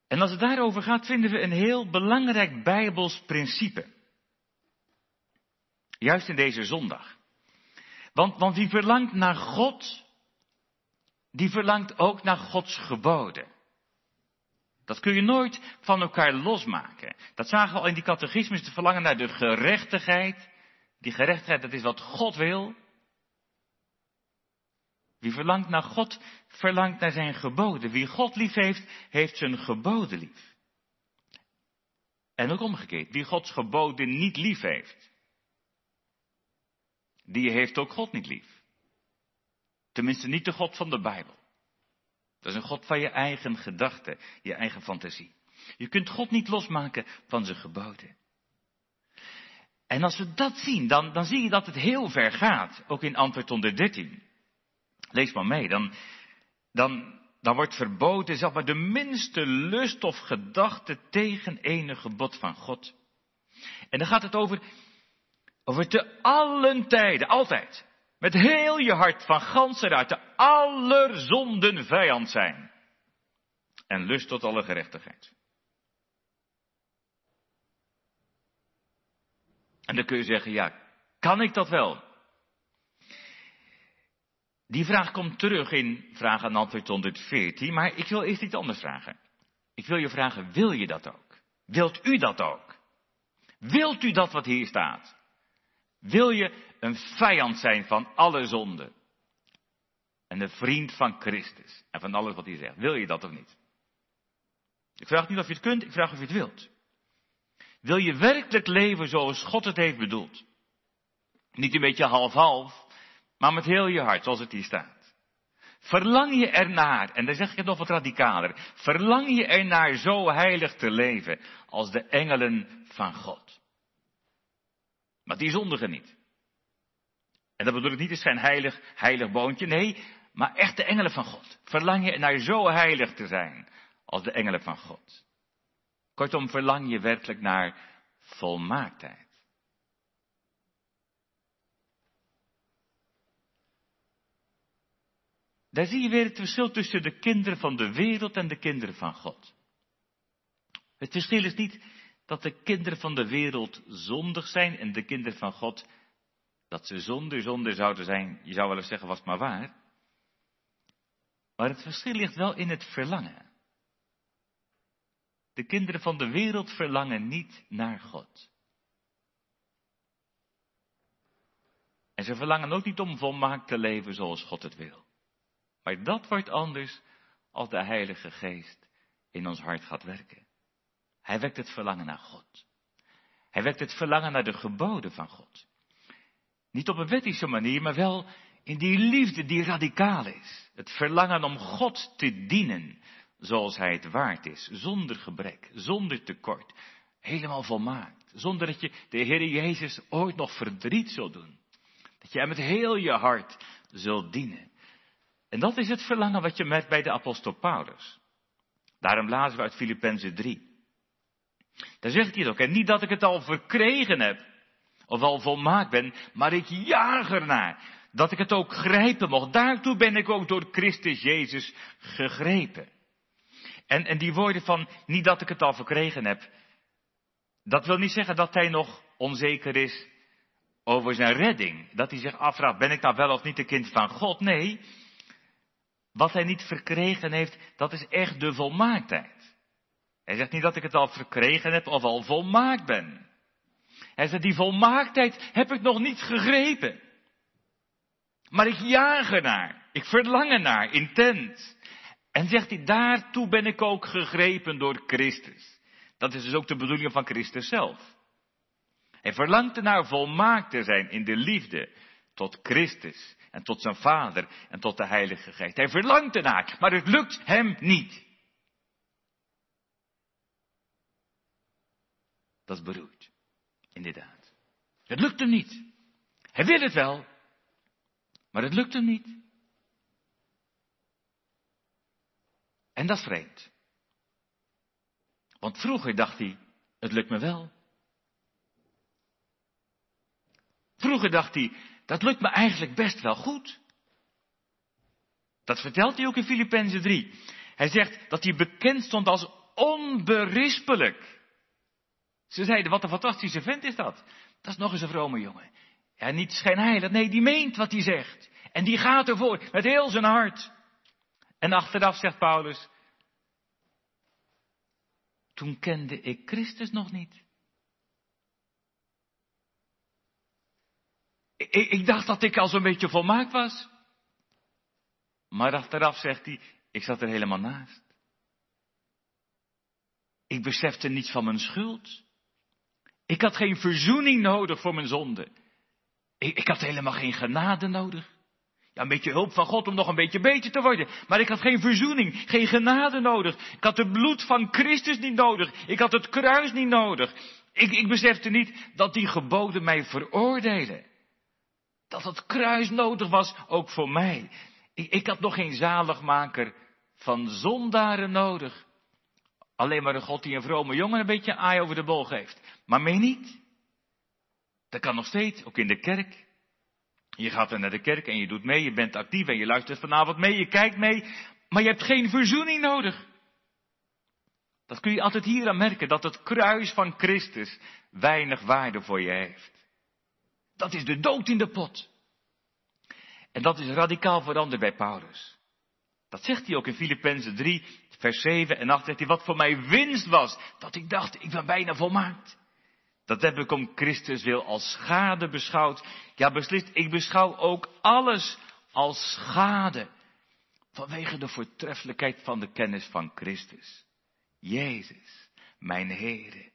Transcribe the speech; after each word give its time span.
En 0.07 0.21
als 0.21 0.31
het 0.31 0.39
daarover 0.39 0.81
gaat, 0.81 1.05
vinden 1.05 1.31
we 1.31 1.41
een 1.41 1.51
heel 1.51 1.89
belangrijk 1.89 2.63
Bijbels 2.63 3.23
principe. 3.25 3.93
Juist 5.89 6.29
in 6.29 6.35
deze 6.35 6.63
zondag. 6.63 7.17
Want, 8.13 8.39
want 8.39 8.55
wie 8.55 8.69
verlangt 8.69 9.13
naar 9.13 9.35
God, 9.35 10.05
die 11.31 11.49
verlangt 11.49 11.99
ook 11.99 12.23
naar 12.23 12.37
Gods 12.37 12.77
geboden. 12.77 13.47
Dat 14.85 14.99
kun 14.99 15.13
je 15.13 15.21
nooit 15.21 15.77
van 15.79 16.01
elkaar 16.01 16.33
losmaken. 16.33 17.15
Dat 17.35 17.49
zagen 17.49 17.73
we 17.73 17.79
al 17.79 17.87
in 17.87 17.93
die 17.93 18.03
catechismus, 18.03 18.59
het 18.59 18.73
verlangen 18.73 19.01
naar 19.01 19.17
de 19.17 19.27
gerechtigheid. 19.27 20.49
Die 20.99 21.11
gerechtigheid, 21.11 21.61
dat 21.61 21.73
is 21.73 21.81
wat 21.81 21.99
God 21.99 22.35
wil. 22.35 22.75
Wie 25.23 25.31
verlangt 25.31 25.69
naar 25.69 25.83
God, 25.83 26.19
verlangt 26.47 26.99
naar 26.99 27.11
zijn 27.11 27.33
geboden. 27.33 27.91
Wie 27.91 28.07
God 28.07 28.35
lief 28.35 28.53
heeft, 28.53 29.07
heeft 29.09 29.37
zijn 29.37 29.57
geboden 29.57 30.19
lief. 30.19 30.55
En 32.35 32.51
ook 32.51 32.59
omgekeerd, 32.59 33.11
wie 33.11 33.23
Gods 33.23 33.51
geboden 33.51 34.09
niet 34.09 34.37
lief 34.37 34.61
heeft, 34.61 35.11
die 37.23 37.51
heeft 37.51 37.77
ook 37.77 37.91
God 37.91 38.11
niet 38.11 38.27
lief. 38.27 38.61
Tenminste 39.91 40.27
niet 40.27 40.45
de 40.45 40.51
God 40.51 40.75
van 40.75 40.89
de 40.89 40.99
Bijbel. 40.99 41.35
Dat 42.39 42.51
is 42.51 42.55
een 42.55 42.67
God 42.67 42.85
van 42.85 42.99
je 42.99 43.09
eigen 43.09 43.57
gedachten, 43.57 44.17
je 44.41 44.53
eigen 44.53 44.81
fantasie. 44.81 45.35
Je 45.77 45.87
kunt 45.87 46.09
God 46.09 46.31
niet 46.31 46.47
losmaken 46.47 47.05
van 47.27 47.45
zijn 47.45 47.57
geboden. 47.57 48.17
En 49.87 50.03
als 50.03 50.17
we 50.17 50.33
dat 50.33 50.57
zien, 50.57 50.87
dan, 50.87 51.13
dan 51.13 51.25
zie 51.25 51.43
je 51.43 51.49
dat 51.49 51.65
het 51.65 51.75
heel 51.75 52.09
ver 52.09 52.31
gaat. 52.31 52.83
Ook 52.87 53.03
in 53.03 53.15
antwoord 53.15 53.49
113. 53.49 54.31
Lees 55.13 55.33
maar 55.33 55.45
mee. 55.45 55.67
Dan, 55.67 55.93
dan, 56.71 57.19
dan 57.41 57.55
wordt 57.55 57.75
verboden, 57.75 58.37
zeg 58.37 58.53
maar, 58.53 58.65
de 58.65 58.75
minste 58.75 59.45
lust 59.45 60.03
of 60.03 60.17
gedachte 60.17 60.99
tegen 61.09 61.57
enig 61.57 62.01
gebod 62.01 62.39
van 62.39 62.55
God. 62.55 62.93
En 63.89 63.99
dan 63.99 64.07
gaat 64.07 64.21
het 64.21 64.35
over, 64.35 64.59
over 65.63 65.87
te 65.87 66.21
allen 66.21 66.87
tijden, 66.87 67.27
altijd. 67.27 67.85
Met 68.19 68.33
heel 68.33 68.77
je 68.77 68.93
hart 68.93 69.25
van 69.25 69.41
ganse 69.41 69.87
de 69.87 70.35
aller 70.35 71.17
zonden 71.17 71.85
vijand 71.85 72.29
zijn. 72.29 72.71
En 73.87 74.05
lust 74.05 74.27
tot 74.27 74.43
alle 74.43 74.63
gerechtigheid. 74.63 75.33
En 79.85 79.95
dan 79.95 80.05
kun 80.05 80.17
je 80.17 80.23
zeggen, 80.23 80.51
ja, 80.51 80.79
kan 81.19 81.41
ik 81.41 81.53
dat 81.53 81.69
wel? 81.69 82.12
Die 84.73 84.85
vraag 84.85 85.11
komt 85.11 85.39
terug 85.39 85.71
in 85.71 86.09
vraag 86.13 86.43
en 86.43 86.55
antwoord 86.55 86.87
114, 86.87 87.73
maar 87.73 87.97
ik 87.97 88.07
wil 88.07 88.23
eerst 88.23 88.41
iets 88.41 88.53
anders 88.53 88.79
vragen. 88.79 89.19
Ik 89.73 89.85
wil 89.85 89.97
je 89.97 90.09
vragen, 90.09 90.51
wil 90.51 90.71
je 90.71 90.87
dat 90.87 91.07
ook? 91.07 91.37
Wilt 91.65 92.05
u 92.05 92.17
dat 92.17 92.41
ook? 92.41 92.75
Wilt 93.59 94.03
u 94.03 94.11
dat 94.11 94.31
wat 94.31 94.45
hier 94.45 94.65
staat? 94.65 95.15
Wil 95.99 96.29
je 96.29 96.73
een 96.79 96.95
vijand 96.95 97.57
zijn 97.57 97.85
van 97.85 98.15
alle 98.15 98.45
zonden? 98.45 98.93
En 100.27 100.41
een 100.41 100.49
vriend 100.49 100.93
van 100.93 101.21
Christus 101.21 101.83
en 101.91 101.99
van 101.99 102.13
alles 102.13 102.35
wat 102.35 102.45
hij 102.45 102.57
zegt. 102.57 102.77
Wil 102.77 102.93
je 102.93 103.07
dat 103.07 103.23
of 103.23 103.31
niet? 103.31 103.57
Ik 104.95 105.07
vraag 105.07 105.29
niet 105.29 105.39
of 105.39 105.47
je 105.47 105.53
het 105.53 105.61
kunt, 105.61 105.83
ik 105.83 105.91
vraag 105.91 106.11
of 106.11 106.17
je 106.17 106.23
het 106.23 106.33
wilt. 106.33 106.69
Wil 107.81 107.97
je 107.97 108.15
werkelijk 108.15 108.67
leven 108.67 109.07
zoals 109.07 109.43
God 109.43 109.65
het 109.65 109.77
heeft 109.77 109.97
bedoeld? 109.97 110.43
Niet 111.51 111.75
een 111.75 111.81
beetje 111.81 112.05
half-half, 112.05 112.83
maar 113.43 113.53
met 113.53 113.65
heel 113.65 113.87
je 113.87 114.01
hart, 114.01 114.23
zoals 114.23 114.39
het 114.39 114.51
hier 114.51 114.63
staat. 114.63 115.15
Verlang 115.79 116.39
je 116.39 116.49
ernaar, 116.49 117.09
en 117.09 117.25
dan 117.25 117.35
zeg 117.35 117.51
ik 117.51 117.57
het 117.57 117.65
nog 117.65 117.77
wat 117.77 117.89
radicaler, 117.89 118.53
verlang 118.73 119.37
je 119.37 119.45
ernaar 119.45 119.93
zo 119.93 120.31
heilig 120.31 120.73
te 120.75 120.91
leven 120.91 121.39
als 121.65 121.91
de 121.91 122.03
engelen 122.03 122.85
van 122.87 123.13
God. 123.13 123.61
Maar 125.23 125.37
die 125.37 125.49
zondigen 125.49 125.89
niet. 125.89 126.17
En 127.55 127.65
dat 127.65 127.73
bedoel 127.73 127.91
ik 127.91 127.99
niet 127.99 128.09
als 128.09 128.21
geen 128.21 128.37
heilig, 128.37 128.79
heilig 128.95 129.31
boontje, 129.31 129.67
nee, 129.67 130.03
maar 130.33 130.55
echt 130.55 130.77
de 130.77 130.83
engelen 130.83 131.11
van 131.11 131.25
God. 131.25 131.59
Verlang 131.63 132.05
je 132.05 132.11
ernaar 132.11 132.37
zo 132.37 132.69
heilig 132.69 133.13
te 133.13 133.27
zijn 133.27 133.67
als 134.05 134.23
de 134.23 134.31
engelen 134.31 134.61
van 134.61 134.77
God. 134.77 135.25
Kortom, 136.13 136.49
verlang 136.49 136.89
je 136.89 136.99
werkelijk 136.99 137.41
naar 137.41 137.75
volmaaktheid. 138.19 139.32
Daar 145.73 145.85
zie 145.85 146.01
je 146.01 146.09
weer 146.09 146.23
het 146.23 146.37
verschil 146.37 146.71
tussen 146.71 147.01
de 147.01 147.19
kinderen 147.19 147.57
van 147.57 147.75
de 147.75 147.91
wereld 147.91 148.35
en 148.35 148.47
de 148.47 148.57
kinderen 148.57 148.95
van 148.95 149.13
God. 149.13 149.53
Het 150.97 151.11
verschil 151.11 151.43
is 151.43 151.55
niet 151.55 151.83
dat 152.25 152.41
de 152.41 152.61
kinderen 152.63 152.99
van 152.99 153.15
de 153.15 153.27
wereld 153.27 153.81
zondig 153.87 154.47
zijn 154.47 154.77
en 154.77 154.91
de 154.91 155.05
kinderen 155.05 155.37
van 155.37 155.51
God 155.51 155.87
dat 156.67 156.87
ze 156.87 156.99
zonder 156.99 157.41
zonde 157.41 157.73
zouden 157.73 158.05
zijn. 158.05 158.41
Je 158.43 158.53
zou 158.53 158.67
wel 158.67 158.77
eens 158.77 158.87
zeggen, 158.87 159.07
was 159.07 159.23
maar 159.23 159.37
waar. 159.37 159.75
Maar 161.55 161.69
het 161.69 161.81
verschil 161.81 162.13
ligt 162.13 162.35
wel 162.35 162.55
in 162.55 162.69
het 162.69 162.83
verlangen. 162.83 163.51
De 165.53 165.63
kinderen 165.63 166.01
van 166.01 166.17
de 166.17 166.29
wereld 166.29 166.71
verlangen 166.71 167.27
niet 167.27 167.65
naar 167.69 167.99
God. 167.99 168.49
En 172.13 172.23
ze 172.23 172.35
verlangen 172.35 172.71
ook 172.71 172.85
niet 172.85 172.99
om 172.99 173.17
volmaakt 173.17 173.67
te 173.67 173.77
leven 173.77 174.13
zoals 174.13 174.43
God 174.43 174.63
het 174.63 174.75
wil. 174.75 175.02
Maar 175.83 176.03
dat 176.03 176.27
wordt 176.27 176.49
anders 176.49 177.01
als 177.51 177.69
de 177.69 177.83
Heilige 177.83 178.31
Geest 178.31 178.87
in 179.31 179.47
ons 179.47 179.59
hart 179.59 179.83
gaat 179.83 180.03
werken. 180.03 180.45
Hij 181.21 181.39
wekt 181.39 181.57
het 181.57 181.69
verlangen 181.69 182.05
naar 182.05 182.17
God. 182.17 182.65
Hij 183.49 183.63
wekt 183.63 183.79
het 183.79 183.93
verlangen 183.93 184.31
naar 184.31 184.43
de 184.43 184.53
geboden 184.53 185.11
van 185.11 185.29
God. 185.29 185.67
Niet 186.71 186.89
op 186.89 186.97
een 186.97 187.07
wettische 187.07 187.47
manier, 187.47 187.81
maar 187.81 187.95
wel 187.95 188.25
in 188.63 188.77
die 188.77 188.97
liefde 188.97 189.45
die 189.45 189.63
radicaal 189.63 190.25
is. 190.25 190.71
Het 190.75 190.89
verlangen 190.89 191.43
om 191.43 191.57
God 191.57 192.13
te 192.17 192.45
dienen 192.45 193.01
zoals 193.37 193.77
Hij 193.77 193.91
het 193.91 194.11
waard 194.11 194.45
is. 194.45 194.69
Zonder 194.71 195.15
gebrek, 195.15 195.69
zonder 195.73 196.23
tekort. 196.23 196.73
Helemaal 197.19 197.63
volmaakt. 197.63 198.31
Zonder 198.33 198.67
dat 198.67 198.81
je 198.81 198.91
de 199.09 199.17
Heer 199.17 199.43
Jezus 199.47 200.01
ooit 200.09 200.35
nog 200.35 200.57
verdriet 200.57 201.09
zult 201.09 201.33
doen. 201.33 201.59
Dat 202.19 202.31
je 202.31 202.39
Hem 202.39 202.47
met 202.47 202.57
heel 202.57 202.95
je 202.95 203.11
hart 203.11 203.57
zult 203.91 204.33
dienen. 204.33 204.71
En 205.53 205.59
dat 205.59 205.77
is 205.77 205.89
het 205.89 206.01
verlangen 206.01 206.41
wat 206.41 206.57
je 206.57 206.65
met 206.65 206.87
bij 206.87 207.01
de 207.01 207.11
apostel 207.11 207.51
Paulus. 207.51 208.19
Daarom 208.99 209.29
lazen 209.29 209.57
we 209.57 209.63
uit 209.63 209.75
Filippenzen 209.75 210.35
3. 210.35 210.61
Daar 211.99 212.11
zegt 212.11 212.35
hij 212.35 212.47
ook. 212.47 212.59
En 212.59 212.71
niet 212.71 212.87
dat 212.87 213.01
ik 213.01 213.09
het 213.09 213.23
al 213.23 213.41
verkregen 213.41 214.19
heb, 214.19 214.45
of 215.05 215.21
al 215.21 215.39
volmaakt 215.39 215.89
ben, 215.89 216.13
maar 216.33 216.53
ik 216.53 216.65
jaag 216.65 217.31
ernaar. 217.31 217.79
Dat 218.11 218.31
ik 218.31 218.37
het 218.37 218.51
ook 218.51 218.73
grijpen 218.73 219.29
mocht. 219.29 219.53
Daartoe 219.53 219.95
ben 219.95 220.15
ik 220.15 220.29
ook 220.29 220.47
door 220.47 220.67
Christus 220.71 221.21
Jezus 221.21 221.73
gegrepen. 221.97 222.89
En, 223.87 224.05
en 224.05 224.17
die 224.17 224.33
woorden 224.33 224.61
van 224.61 224.87
niet 225.05 225.23
dat 225.23 225.41
ik 225.41 225.49
het 225.49 225.61
al 225.61 225.73
verkregen 225.73 226.25
heb. 226.25 226.49
Dat 227.63 227.85
wil 227.85 227.97
niet 227.97 228.11
zeggen 228.11 228.35
dat 228.35 228.53
hij 228.53 228.69
nog 228.69 229.01
onzeker 229.17 229.75
is 229.75 230.07
over 230.83 231.15
zijn 231.15 231.33
redding. 231.33 231.95
Dat 231.95 232.11
hij 232.11 232.19
zich 232.19 232.37
afvraagt, 232.37 232.77
ben 232.77 232.91
ik 232.91 233.01
nou 233.01 233.15
wel 233.15 233.29
of 233.29 233.43
niet 233.43 233.59
een 233.59 233.65
kind 233.65 233.89
van 233.89 234.09
God? 234.09 234.39
Nee, 234.39 234.79
wat 236.13 236.33
hij 236.33 236.43
niet 236.43 236.61
verkregen 236.61 237.31
heeft, 237.31 237.57
dat 237.75 237.93
is 237.93 238.07
echt 238.07 238.39
de 238.39 238.53
volmaaktheid. 238.53 239.55
Hij 240.23 240.35
zegt 240.35 240.51
niet 240.51 240.61
dat 240.61 240.75
ik 240.75 240.83
het 240.83 240.95
al 240.95 241.07
verkregen 241.07 241.73
heb 241.73 241.87
of 241.87 242.03
al 242.03 242.23
volmaakt 242.23 242.85
ben. 242.85 243.27
Hij 244.15 244.27
zegt, 244.27 244.41
die 244.41 244.53
volmaaktheid 244.53 245.49
heb 245.53 245.71
ik 245.71 245.81
nog 245.81 245.99
niet 245.99 246.21
gegrepen. 246.21 246.99
Maar 248.49 248.67
ik 248.67 248.77
jaag 248.77 249.31
ernaar. 249.31 249.89
Ik 249.91 250.05
verlang 250.05 250.51
ernaar, 250.51 250.91
intens. 250.93 251.75
En 252.31 252.47
zegt 252.47 252.69
hij, 252.69 252.83
daartoe 252.83 253.47
ben 253.47 253.65
ik 253.65 253.81
ook 253.81 254.05
gegrepen 254.05 254.77
door 254.77 255.03
Christus. 255.07 255.81
Dat 256.17 256.33
is 256.33 256.43
dus 256.43 256.53
ook 256.53 256.67
de 256.67 256.75
bedoeling 256.75 257.11
van 257.11 257.25
Christus 257.25 257.67
zelf. 257.67 258.15
Hij 259.21 259.33
verlangt 259.33 259.77
ernaar 259.77 260.05
volmaakt 260.05 260.71
te 260.71 260.83
zijn 260.83 261.09
in 261.09 261.23
de 261.23 261.35
liefde 261.35 261.89
tot 262.33 262.59
Christus 262.63 263.35
en 263.53 263.63
tot 263.63 263.81
zijn 263.81 263.95
Vader 263.95 264.67
en 264.69 264.79
tot 264.79 264.97
de 264.97 265.05
Heilige 265.05 265.51
Geest. 265.51 265.77
Hij 265.77 265.89
verlangt 265.89 266.35
ernaar, 266.35 266.77
maar 266.79 266.91
het 266.91 267.07
lukt 267.07 267.45
hem 267.45 267.75
niet. 267.79 268.25
Dat 272.65 272.77
is 272.77 272.83
beroerd, 272.83 273.31
inderdaad. 273.91 274.53
Het 275.03 275.19
lukt 275.19 275.39
hem 275.39 275.49
niet. 275.49 275.83
Hij 276.41 276.65
wil 276.65 276.79
het 276.79 276.93
wel, 276.93 277.25
maar 278.51 278.63
het 278.63 278.73
lukt 278.73 278.93
hem 278.93 279.05
niet. 279.05 279.27
En 282.93 283.07
dat 283.07 283.17
is 283.17 283.23
vreemd. 283.23 283.71
Want 285.59 285.77
vroeger 285.77 286.15
dacht 286.15 286.37
hij, 286.37 286.57
het 286.99 287.11
lukt 287.11 287.29
me 287.29 287.39
wel. 287.39 287.71
Vroeger 290.95 291.29
dacht 291.31 291.53
hij, 291.53 291.92
dat 292.05 292.23
lukt 292.23 292.41
me 292.41 292.47
eigenlijk 292.47 292.95
best 292.95 293.21
wel 293.21 293.35
goed. 293.35 293.79
Dat 295.63 295.81
vertelt 295.81 296.17
hij 296.17 296.25
ook 296.25 296.37
in 296.37 296.43
Filippenzen 296.43 297.01
3. 297.01 297.33
Hij 297.75 297.87
zegt 297.87 298.29
dat 298.29 298.43
hij 298.43 298.55
bekend 298.55 299.03
stond 299.03 299.27
als 299.27 299.47
onberispelijk. 299.75 301.41
Ze 302.47 302.65
zeiden, 302.65 302.91
wat 302.91 303.03
een 303.03 303.09
fantastische 303.09 303.61
vent 303.61 303.83
is 303.83 303.95
dat. 303.95 304.23
Dat 304.61 304.73
is 304.73 304.77
nog 304.77 304.91
eens 304.91 305.01
een 305.01 305.07
vrome 305.07 305.39
jongen. 305.39 305.71
Ja, 306.15 306.31
niet 306.31 306.51
schijnheilig, 306.51 307.11
nee, 307.11 307.29
die 307.29 307.41
meent 307.41 307.75
wat 307.75 307.91
hij 307.91 308.01
zegt. 308.01 308.49
En 308.71 308.83
die 308.83 308.97
gaat 308.97 309.29
ervoor, 309.29 309.63
met 309.71 309.83
heel 309.83 310.09
zijn 310.09 310.23
hart. 310.23 310.71
En 311.59 311.73
achteraf 311.73 312.15
zegt 312.15 312.37
Paulus, 312.37 312.87
toen 315.53 315.79
kende 315.79 316.21
ik 316.21 316.41
Christus 316.45 316.91
nog 316.91 317.11
niet. 317.11 317.43
Ik, 321.69 321.89
ik 321.89 322.05
dacht 322.05 322.27
dat 322.27 322.43
ik 322.43 322.57
al 322.57 322.67
zo'n 322.67 322.83
beetje 322.83 323.09
volmaakt 323.09 323.51
was. 323.51 323.89
Maar 325.49 325.75
achteraf 325.75 326.17
zegt 326.17 326.45
hij, 326.45 326.59
ik 326.91 327.03
zat 327.03 327.21
er 327.21 327.27
helemaal 327.27 327.59
naast. 327.59 328.01
Ik 330.47 330.63
besefte 330.63 331.09
niets 331.09 331.31
van 331.31 331.43
mijn 331.43 331.59
schuld. 331.59 332.23
Ik 333.25 333.41
had 333.41 333.55
geen 333.55 333.75
verzoening 333.75 334.41
nodig 334.41 334.81
voor 334.81 334.93
mijn 334.93 335.07
zonde. 335.07 335.47
Ik, 336.37 336.57
ik 336.57 336.67
had 336.67 336.79
helemaal 336.79 337.13
geen 337.13 337.33
genade 337.33 337.87
nodig. 337.87 338.31
Ja, 338.93 339.01
een 339.01 339.07
beetje 339.07 339.31
hulp 339.31 339.53
van 339.53 339.65
God 339.65 339.87
om 339.87 339.95
nog 339.95 340.07
een 340.07 340.15
beetje 340.15 340.39
beter 340.39 340.71
te 340.71 340.81
worden. 340.81 341.07
Maar 341.27 341.39
ik 341.39 341.47
had 341.47 341.61
geen 341.61 341.79
verzoening, 341.79 342.43
geen 342.45 342.67
genade 342.67 343.19
nodig. 343.19 343.55
Ik 343.55 343.83
had 343.83 343.97
het 343.97 344.11
bloed 344.11 344.43
van 344.43 344.67
Christus 344.71 345.19
niet 345.19 345.35
nodig. 345.35 345.87
Ik 345.87 345.99
had 345.99 346.11
het 346.11 346.29
kruis 346.29 346.71
niet 346.71 346.87
nodig. 346.87 347.33
Ik, 347.73 347.91
ik 347.91 348.07
besefte 348.07 348.49
niet 348.49 348.91
dat 348.95 349.13
die 349.13 349.27
geboden 349.27 349.83
mij 349.83 350.03
veroordelen. 350.03 351.05
Dat 352.13 352.23
het 352.23 352.45
kruis 352.45 352.89
nodig 352.89 353.29
was, 353.29 353.55
ook 353.67 353.89
voor 353.89 354.09
mij. 354.09 354.49
Ik, 354.93 355.11
ik 355.11 355.27
had 355.27 355.39
nog 355.39 355.53
geen 355.53 355.73
zaligmaker 355.73 356.73
van 357.15 357.49
zondaren 357.49 358.31
nodig. 358.31 358.85
Alleen 359.75 360.03
maar 360.03 360.15
een 360.15 360.21
God 360.21 360.43
die 360.43 360.55
een 360.55 360.61
vrome 360.61 360.95
jongen 360.95 361.19
een 361.19 361.25
beetje 361.25 361.55
aai 361.55 361.79
over 361.79 361.95
de 361.95 362.03
bol 362.03 362.23
geeft. 362.23 362.81
Maar 362.85 363.01
mij 363.01 363.17
niet. 363.17 363.61
Dat 364.89 365.01
kan 365.01 365.15
nog 365.15 365.25
steeds, 365.25 365.65
ook 365.65 365.77
in 365.77 365.87
de 365.87 365.99
kerk. 365.99 366.45
Je 367.29 367.49
gaat 367.49 367.71
er 367.71 367.79
naar 367.79 367.89
de 367.89 368.01
kerk 368.01 368.27
en 368.27 368.37
je 368.37 368.47
doet 368.47 368.63
mee, 368.63 368.83
je 368.83 368.93
bent 368.93 369.15
actief 369.15 369.47
en 369.47 369.57
je 369.57 369.65
luistert 369.65 369.99
vanavond 369.99 370.37
mee, 370.37 370.57
je 370.57 370.67
kijkt 370.67 370.97
mee, 370.97 371.23
maar 371.69 371.81
je 371.81 371.89
hebt 371.89 372.03
geen 372.03 372.29
verzoening 372.29 372.81
nodig. 372.81 373.25
Dat 374.85 374.99
kun 374.99 375.11
je 375.11 375.21
altijd 375.21 375.45
hier 375.45 375.67
aan 375.67 375.77
merken, 375.77 376.07
dat 376.07 376.23
het 376.23 376.43
kruis 376.43 376.93
van 376.93 377.13
Christus 377.17 377.79
weinig 378.09 378.61
waarde 378.61 379.01
voor 379.01 379.21
je 379.21 379.31
heeft. 379.31 379.71
Dat 380.83 380.93
is 380.93 381.05
de 381.05 381.19
dood 381.19 381.49
in 381.49 381.57
de 381.57 381.67
pot. 381.67 382.09
En 383.51 383.61
dat 383.61 383.79
is 383.79 383.87
radicaal 383.87 384.41
veranderd 384.41 384.81
bij 384.81 384.95
Paulus. 384.95 385.57
Dat 386.29 386.43
zegt 386.43 386.67
hij 386.67 386.75
ook 386.75 386.87
in 386.87 386.93
Filippenzen 386.93 387.55
3, 387.55 387.85
vers 388.19 388.41
7 388.41 388.77
en 388.77 388.89
8, 388.89 389.05
zegt 389.05 389.19
hij, 389.19 389.27
wat 389.27 389.43
voor 389.43 389.55
mij 389.55 389.81
winst 389.81 390.25
was, 390.25 390.57
dat 390.79 390.95
ik 390.95 391.09
dacht, 391.09 391.43
ik 391.43 391.49
ben 391.49 391.65
bijna 391.65 391.95
volmaakt. 391.95 392.57
Dat 393.25 393.41
heb 393.41 393.57
ik 393.57 393.71
om 393.71 393.91
Christus 393.95 394.43
wil 394.43 394.65
als 394.65 394.91
schade 394.91 395.49
beschouwd. 395.49 396.03
Ja, 396.35 396.51
beslist, 396.51 396.89
ik 396.93 397.09
beschouw 397.09 397.57
ook 397.57 397.89
alles 398.01 398.57
als 398.91 399.31
schade. 399.31 400.07
Vanwege 400.91 401.37
de 401.37 401.47
voortreffelijkheid 401.47 402.41
van 402.43 402.59
de 402.59 402.71
kennis 402.71 403.05
van 403.05 403.31
Christus. 403.35 404.05
Jezus, 404.59 405.49
mijn 405.79 406.09
Heere. 406.09 406.72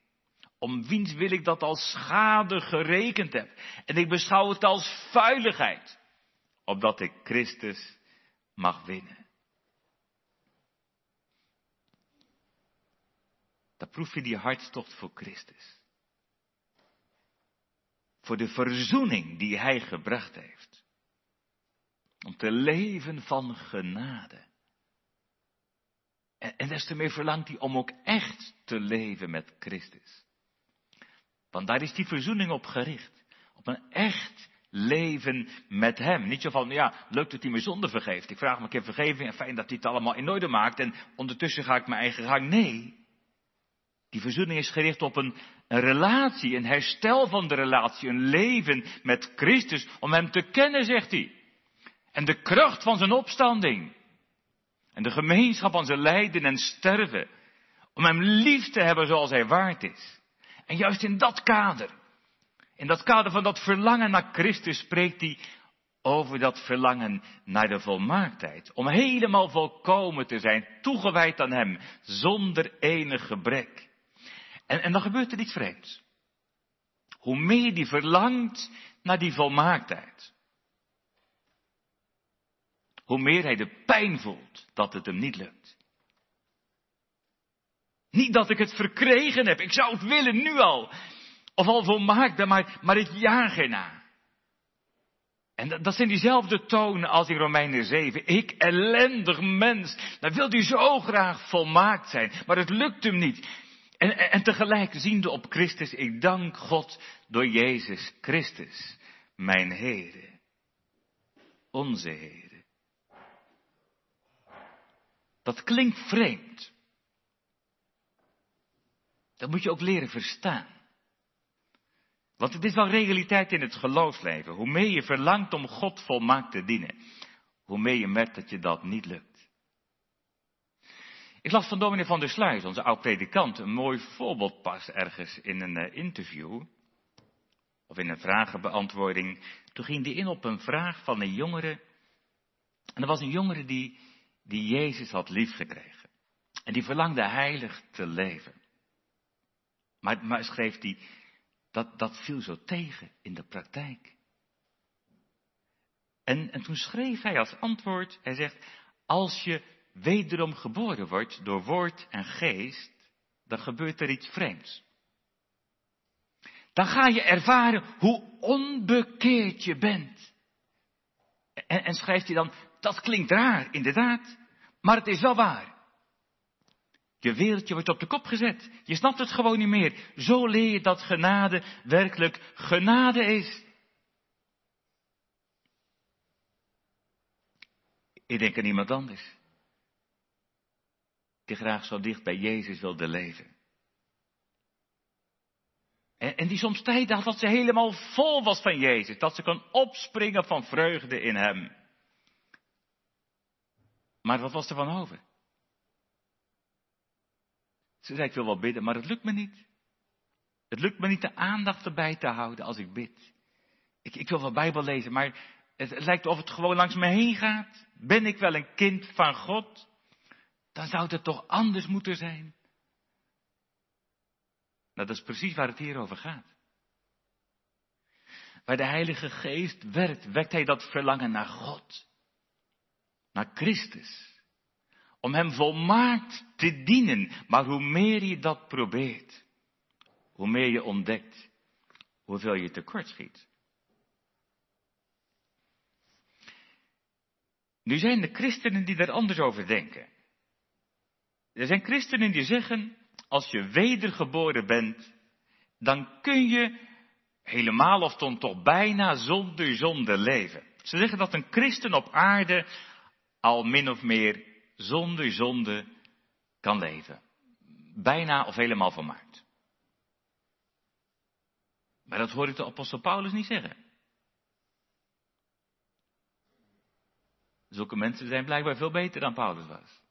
Om 0.58 0.86
wiens 0.86 1.12
wil 1.12 1.30
ik 1.30 1.44
dat 1.44 1.62
als 1.62 1.90
schade 1.90 2.60
gerekend 2.60 3.32
heb. 3.32 3.58
En 3.84 3.96
ik 3.96 4.08
beschouw 4.08 4.48
het 4.48 4.64
als 4.64 5.08
vuiligheid. 5.10 5.98
Opdat 6.64 7.00
ik 7.00 7.12
Christus 7.24 7.98
mag 8.54 8.84
winnen. 8.84 9.26
Dan 13.76 13.90
proef 13.90 14.14
je 14.14 14.22
die 14.22 14.36
hartstocht 14.36 14.94
voor 14.94 15.10
Christus 15.14 15.78
voor 18.28 18.36
de 18.36 18.48
verzoening 18.48 19.38
die 19.38 19.58
Hij 19.58 19.80
gebracht 19.80 20.34
heeft. 20.34 20.84
Om 22.26 22.36
te 22.36 22.50
leven 22.50 23.22
van 23.22 23.56
genade. 23.56 24.46
En, 26.38 26.56
en 26.56 26.68
des 26.68 26.84
te 26.84 26.94
meer 26.94 27.10
verlangt 27.10 27.48
hij 27.48 27.58
om 27.58 27.76
ook 27.76 27.90
echt 28.04 28.54
te 28.64 28.80
leven 28.80 29.30
met 29.30 29.54
Christus. 29.58 30.26
Want 31.50 31.66
daar 31.66 31.82
is 31.82 31.94
die 31.94 32.06
verzoening 32.06 32.50
op 32.50 32.66
gericht. 32.66 33.24
Op 33.54 33.66
een 33.66 33.82
echt 33.90 34.48
leven 34.70 35.48
met 35.68 35.98
Hem. 35.98 36.28
Niet 36.28 36.42
zo 36.42 36.50
van, 36.50 36.70
ja, 36.70 36.94
leuk 37.08 37.30
dat 37.30 37.42
hij 37.42 37.52
me 37.52 37.58
zonde 37.58 37.88
vergeeft. 37.88 38.30
Ik 38.30 38.38
vraag 38.38 38.56
me 38.56 38.62
een 38.62 38.68
keer 38.68 38.84
vergeving 38.84 39.28
en 39.28 39.34
fijn 39.34 39.54
dat 39.54 39.68
hij 39.68 39.76
het 39.76 39.86
allemaal 39.86 40.14
in 40.14 40.28
orde 40.28 40.48
maakt 40.48 40.80
en 40.80 40.94
ondertussen 41.16 41.64
ga 41.64 41.76
ik 41.76 41.86
mijn 41.86 42.00
eigen 42.00 42.24
gang. 42.24 42.48
Nee. 42.48 42.96
Die 44.10 44.20
verzoening 44.20 44.58
is 44.58 44.70
gericht 44.70 45.02
op 45.02 45.16
een, 45.16 45.34
een 45.68 45.80
relatie, 45.80 46.56
een 46.56 46.64
herstel 46.64 47.26
van 47.26 47.48
de 47.48 47.54
relatie, 47.54 48.08
een 48.08 48.28
leven 48.28 48.84
met 49.02 49.32
Christus, 49.36 49.88
om 50.00 50.12
Hem 50.12 50.30
te 50.30 50.42
kennen, 50.42 50.84
zegt 50.84 51.10
hij. 51.10 51.32
En 52.12 52.24
de 52.24 52.42
kracht 52.42 52.82
van 52.82 52.96
zijn 52.96 53.12
opstanding. 53.12 53.96
En 54.92 55.02
de 55.02 55.10
gemeenschap 55.10 55.72
van 55.72 55.84
zijn 55.84 56.00
lijden 56.00 56.44
en 56.44 56.56
sterven. 56.56 57.28
Om 57.94 58.04
Hem 58.04 58.22
lief 58.22 58.70
te 58.70 58.80
hebben 58.80 59.06
zoals 59.06 59.30
Hij 59.30 59.46
waard 59.46 59.82
is. 59.82 60.17
En 60.68 60.76
juist 60.76 61.02
in 61.02 61.18
dat 61.18 61.42
kader, 61.42 61.90
in 62.74 62.86
dat 62.86 63.02
kader 63.02 63.32
van 63.32 63.42
dat 63.42 63.58
verlangen 63.58 64.10
naar 64.10 64.28
Christus, 64.32 64.78
spreekt 64.78 65.20
hij 65.20 65.38
over 66.02 66.38
dat 66.38 66.64
verlangen 66.64 67.22
naar 67.44 67.68
de 67.68 67.80
volmaaktheid. 67.80 68.72
Om 68.72 68.88
helemaal 68.88 69.48
volkomen 69.48 70.26
te 70.26 70.38
zijn, 70.38 70.66
toegewijd 70.82 71.40
aan 71.40 71.52
Hem, 71.52 71.78
zonder 72.02 72.78
enig 72.78 73.26
gebrek. 73.26 73.88
En, 74.66 74.82
en 74.82 74.92
dan 74.92 75.00
gebeurt 75.00 75.32
er 75.32 75.38
iets 75.38 75.52
vreemds. 75.52 76.02
Hoe 77.18 77.38
meer 77.38 77.74
die 77.74 77.86
verlangt 77.86 78.70
naar 79.02 79.18
die 79.18 79.32
volmaaktheid, 79.32 80.32
hoe 83.04 83.18
meer 83.18 83.42
hij 83.42 83.56
de 83.56 83.82
pijn 83.86 84.18
voelt 84.18 84.66
dat 84.74 84.92
het 84.92 85.06
hem 85.06 85.18
niet 85.18 85.36
lukt. 85.36 85.76
Niet 88.18 88.32
dat 88.32 88.50
ik 88.50 88.58
het 88.58 88.74
verkregen 88.74 89.46
heb, 89.46 89.60
ik 89.60 89.72
zou 89.72 89.92
het 89.92 90.02
willen 90.02 90.36
nu 90.36 90.58
al. 90.58 90.92
Of 91.54 91.66
al 91.66 91.84
volmaakt 91.84 92.46
maar, 92.46 92.78
maar 92.80 92.96
ik 92.96 93.10
jaag 93.12 93.58
ernaar. 93.58 94.06
En 95.54 95.82
dat, 95.82 95.94
zijn 95.94 96.08
diezelfde 96.08 96.66
tonen 96.66 97.08
als 97.08 97.28
in 97.28 97.36
Romeinen 97.36 97.84
7. 97.84 98.26
Ik, 98.26 98.50
ellendig 98.50 99.40
mens, 99.40 100.16
dan 100.20 100.34
wil 100.34 100.50
hij 100.50 100.62
zo 100.62 100.98
graag 100.98 101.48
volmaakt 101.48 102.08
zijn, 102.08 102.32
maar 102.46 102.56
het 102.56 102.70
lukt 102.70 103.04
hem 103.04 103.18
niet. 103.18 103.48
En, 103.96 104.30
en 104.30 104.42
tegelijk 104.42 104.94
ziende 104.94 105.30
op 105.30 105.46
Christus, 105.48 105.94
ik 105.94 106.20
dank 106.20 106.56
God 106.56 107.02
door 107.28 107.46
Jezus 107.46 108.12
Christus, 108.20 108.98
mijn 109.36 109.70
Heere, 109.70 110.40
onze 111.70 112.10
Heere. 112.10 112.64
Dat 115.42 115.64
klinkt 115.64 115.98
vreemd. 116.08 116.76
Dat 119.38 119.50
moet 119.50 119.62
je 119.62 119.70
ook 119.70 119.80
leren 119.80 120.08
verstaan. 120.08 120.66
Want 122.36 122.52
het 122.52 122.64
is 122.64 122.74
wel 122.74 122.88
realiteit 122.88 123.52
in 123.52 123.60
het 123.60 123.74
geloofsleven. 123.74 124.52
Hoe 124.52 124.70
meer 124.70 124.90
je 124.90 125.02
verlangt 125.02 125.52
om 125.52 125.68
God 125.68 126.00
volmaakt 126.00 126.52
te 126.52 126.64
dienen, 126.64 126.94
hoe 127.64 127.78
meer 127.78 127.94
je 127.94 128.06
merkt 128.06 128.34
dat 128.34 128.50
je 128.50 128.58
dat 128.58 128.82
niet 128.82 129.06
lukt. 129.06 129.50
Ik 131.42 131.52
las 131.52 131.68
van 131.68 131.78
dominee 131.78 132.04
van 132.04 132.20
der 132.20 132.28
Sluis, 132.28 132.64
onze 132.64 132.82
oud-predikant, 132.82 133.58
een 133.58 133.72
mooi 133.72 133.98
voorbeeld 133.98 134.62
pas 134.62 134.90
ergens 134.90 135.38
in 135.38 135.60
een 135.60 135.78
uh, 135.78 135.96
interview. 135.96 136.62
Of 137.86 137.98
in 137.98 138.08
een 138.08 138.18
vragenbeantwoording. 138.18 139.44
Toen 139.72 139.84
ging 139.84 140.04
hij 140.04 140.14
in 140.14 140.26
op 140.26 140.44
een 140.44 140.60
vraag 140.60 141.04
van 141.04 141.20
een 141.20 141.34
jongere. 141.34 141.80
En 142.94 143.02
er 143.02 143.08
was 143.08 143.20
een 143.20 143.30
jongere 143.30 143.64
die, 143.64 143.98
die 144.42 144.68
Jezus 144.68 145.10
had 145.10 145.28
liefgekregen. 145.28 146.10
En 146.64 146.72
die 146.72 146.84
verlangde 146.84 147.28
heilig 147.28 147.82
te 147.90 148.06
leven. 148.06 148.54
Maar, 150.00 150.24
maar 150.24 150.44
schreef 150.44 150.80
hij, 150.80 150.98
dat, 151.70 151.98
dat 151.98 152.24
viel 152.24 152.40
zo 152.40 152.64
tegen 152.64 153.10
in 153.22 153.34
de 153.34 153.42
praktijk. 153.42 154.16
En, 156.24 156.52
en 156.52 156.62
toen 156.62 156.76
schreef 156.76 157.22
hij 157.22 157.38
als 157.38 157.60
antwoord, 157.60 158.18
hij 158.22 158.34
zegt, 158.34 158.66
als 159.06 159.44
je 159.44 159.62
wederom 159.92 160.54
geboren 160.54 161.08
wordt 161.08 161.44
door 161.44 161.64
woord 161.64 162.06
en 162.10 162.24
geest, 162.24 162.92
dan 163.44 163.58
gebeurt 163.58 164.00
er 164.00 164.10
iets 164.10 164.28
vreemds. 164.28 164.86
Dan 166.72 166.86
ga 166.86 167.06
je 167.06 167.22
ervaren 167.22 167.84
hoe 167.98 168.38
onbekeerd 168.40 169.64
je 169.64 169.76
bent. 169.78 170.32
En, 171.66 171.84
en 171.84 171.94
schrijft 171.94 172.26
hij 172.26 172.34
dan, 172.34 172.52
dat 172.80 173.00
klinkt 173.00 173.30
raar, 173.30 173.68
inderdaad, 173.70 174.38
maar 174.80 174.96
het 174.96 175.06
is 175.06 175.20
wel 175.20 175.34
waar. 175.34 175.77
Je 177.20 177.34
wereldje 177.34 177.74
wordt 177.74 177.88
op 177.88 178.00
de 178.00 178.06
kop 178.06 178.24
gezet. 178.24 178.70
Je 178.84 178.94
snapt 178.94 179.18
het 179.18 179.30
gewoon 179.30 179.58
niet 179.58 179.68
meer. 179.68 180.12
Zo 180.16 180.46
leer 180.46 180.70
je 180.70 180.80
dat 180.80 181.02
genade 181.02 181.62
werkelijk 181.84 182.52
genade 182.54 183.24
is. 183.24 183.66
Ik 188.26 188.38
denk 188.38 188.58
aan 188.58 188.64
iemand 188.64 188.90
anders 188.90 189.36
die 191.48 191.56
graag 191.56 191.84
zo 191.84 192.00
dicht 192.00 192.22
bij 192.22 192.36
Jezus 192.36 192.80
wilde 192.80 193.08
leven. 193.08 193.56
En, 196.18 196.36
en 196.36 196.48
die 196.48 196.58
soms 196.58 196.82
tijd 196.82 197.10
had 197.10 197.24
dat 197.24 197.38
ze 197.38 197.48
helemaal 197.48 197.92
vol 197.92 198.42
was 198.42 198.60
van 198.60 198.78
Jezus, 198.78 199.18
dat 199.18 199.34
ze 199.34 199.42
kon 199.42 199.62
opspringen 199.72 200.44
van 200.44 200.64
vreugde 200.64 201.20
in 201.20 201.36
Hem. 201.36 201.76
Maar 204.22 204.38
wat 204.38 204.52
was 204.52 204.70
er 204.70 204.76
van 204.76 205.00
over? 205.00 205.27
Ze 208.08 208.14
zei, 208.14 208.28
ik 208.28 208.34
wil 208.34 208.44
wel 208.44 208.58
bidden, 208.58 208.82
maar 208.82 208.94
het 208.94 209.06
lukt 209.06 209.24
me 209.24 209.32
niet. 209.32 209.66
Het 210.68 210.80
lukt 210.80 210.98
me 210.98 211.08
niet 211.08 211.20
de 211.20 211.34
aandacht 211.34 211.86
erbij 211.86 212.16
te 212.16 212.26
houden 212.26 212.64
als 212.64 212.78
ik 212.78 212.92
bid. 212.92 213.32
Ik, 214.02 214.14
ik 214.16 214.28
wil 214.28 214.40
wel 214.40 214.52
Bijbel 214.52 214.82
lezen, 214.82 215.12
maar, 215.12 215.38
Het 215.76 216.04
lijkt 216.04 216.26
of 216.26 216.36
het 216.36 216.50
gewoon 216.50 216.76
langs 216.76 216.94
me 216.94 217.06
heen 217.06 217.34
gaat. 217.34 217.86
Ben 217.94 218.26
ik 218.26 218.38
wel 218.38 218.54
een 218.54 218.74
kind 218.74 219.06
van 219.14 219.34
God? 219.34 219.88
Dan 220.72 220.86
zou 220.86 221.06
het 221.06 221.24
toch 221.24 221.46
anders 221.46 221.86
moeten 221.86 222.16
zijn. 222.16 222.54
Nou, 224.94 225.08
dat 225.08 225.16
is 225.16 225.22
precies 225.22 225.54
waar 225.54 225.68
het 225.68 225.78
hier 225.78 225.96
over 225.96 226.16
gaat. 226.16 226.46
Waar 228.64 228.76
de 228.76 228.86
Heilige 228.86 229.30
Geest 229.30 229.90
werkt, 229.90 230.30
wekt 230.30 230.52
Hij 230.52 230.64
dat 230.64 230.90
verlangen 230.90 231.30
naar 231.30 231.46
God. 231.46 232.06
Naar 233.32 233.50
Christus. 233.54 234.37
Om 235.20 235.34
Hem 235.34 235.52
volmaakt 235.52 236.44
te 236.56 236.82
dienen. 236.82 237.30
Maar 237.46 237.64
hoe 237.64 237.82
meer 237.82 238.24
je 238.24 238.38
dat 238.38 238.68
probeert, 238.68 239.44
hoe 240.32 240.48
meer 240.48 240.70
je 240.70 240.82
ontdekt 240.82 241.48
hoeveel 242.28 242.54
je 242.54 242.70
tekort 242.70 243.08
schiet. 243.08 243.48
Nu 247.82 247.98
zijn 247.98 248.22
er 248.22 248.34
christenen 248.34 248.84
die 248.84 248.96
daar 248.96 249.10
anders 249.10 249.38
over 249.38 249.66
denken. 249.66 250.08
Er 251.52 251.66
zijn 251.66 251.84
christenen 251.84 252.32
die 252.32 252.44
zeggen, 252.44 252.96
als 253.28 253.50
je 253.50 253.68
wedergeboren 253.68 254.66
bent, 254.66 255.12
dan 255.78 256.20
kun 256.20 256.48
je 256.48 256.86
helemaal 257.42 258.00
of 258.00 258.16
dan 258.16 258.38
toch 258.38 258.62
bijna 258.62 259.14
zonder 259.14 259.76
zonde 259.76 260.18
leven. 260.18 260.62
Ze 260.82 260.96
zeggen 260.96 261.18
dat 261.18 261.34
een 261.34 261.46
christen 261.50 261.92
op 261.94 262.08
aarde 262.10 262.66
al 263.40 263.62
min 263.62 263.88
of 263.88 264.02
meer 264.02 264.44
zonder 264.78 265.32
zonde 265.32 265.84
kan 266.60 266.78
leven. 266.78 267.22
Bijna 267.94 268.44
of 268.44 268.54
helemaal 268.54 268.90
volmaakt. 268.90 269.44
Maar 272.02 272.18
dat 272.18 272.30
hoor 272.30 272.48
ik 272.48 272.56
de 272.56 272.64
apostel 272.64 273.00
Paulus 273.00 273.32
niet 273.32 273.46
zeggen. 273.46 273.76
Zulke 277.68 277.96
mensen 277.96 278.28
zijn 278.28 278.44
blijkbaar 278.44 278.76
veel 278.76 278.90
beter 278.90 279.20
dan 279.20 279.34
Paulus 279.34 279.66
was. 279.66 280.02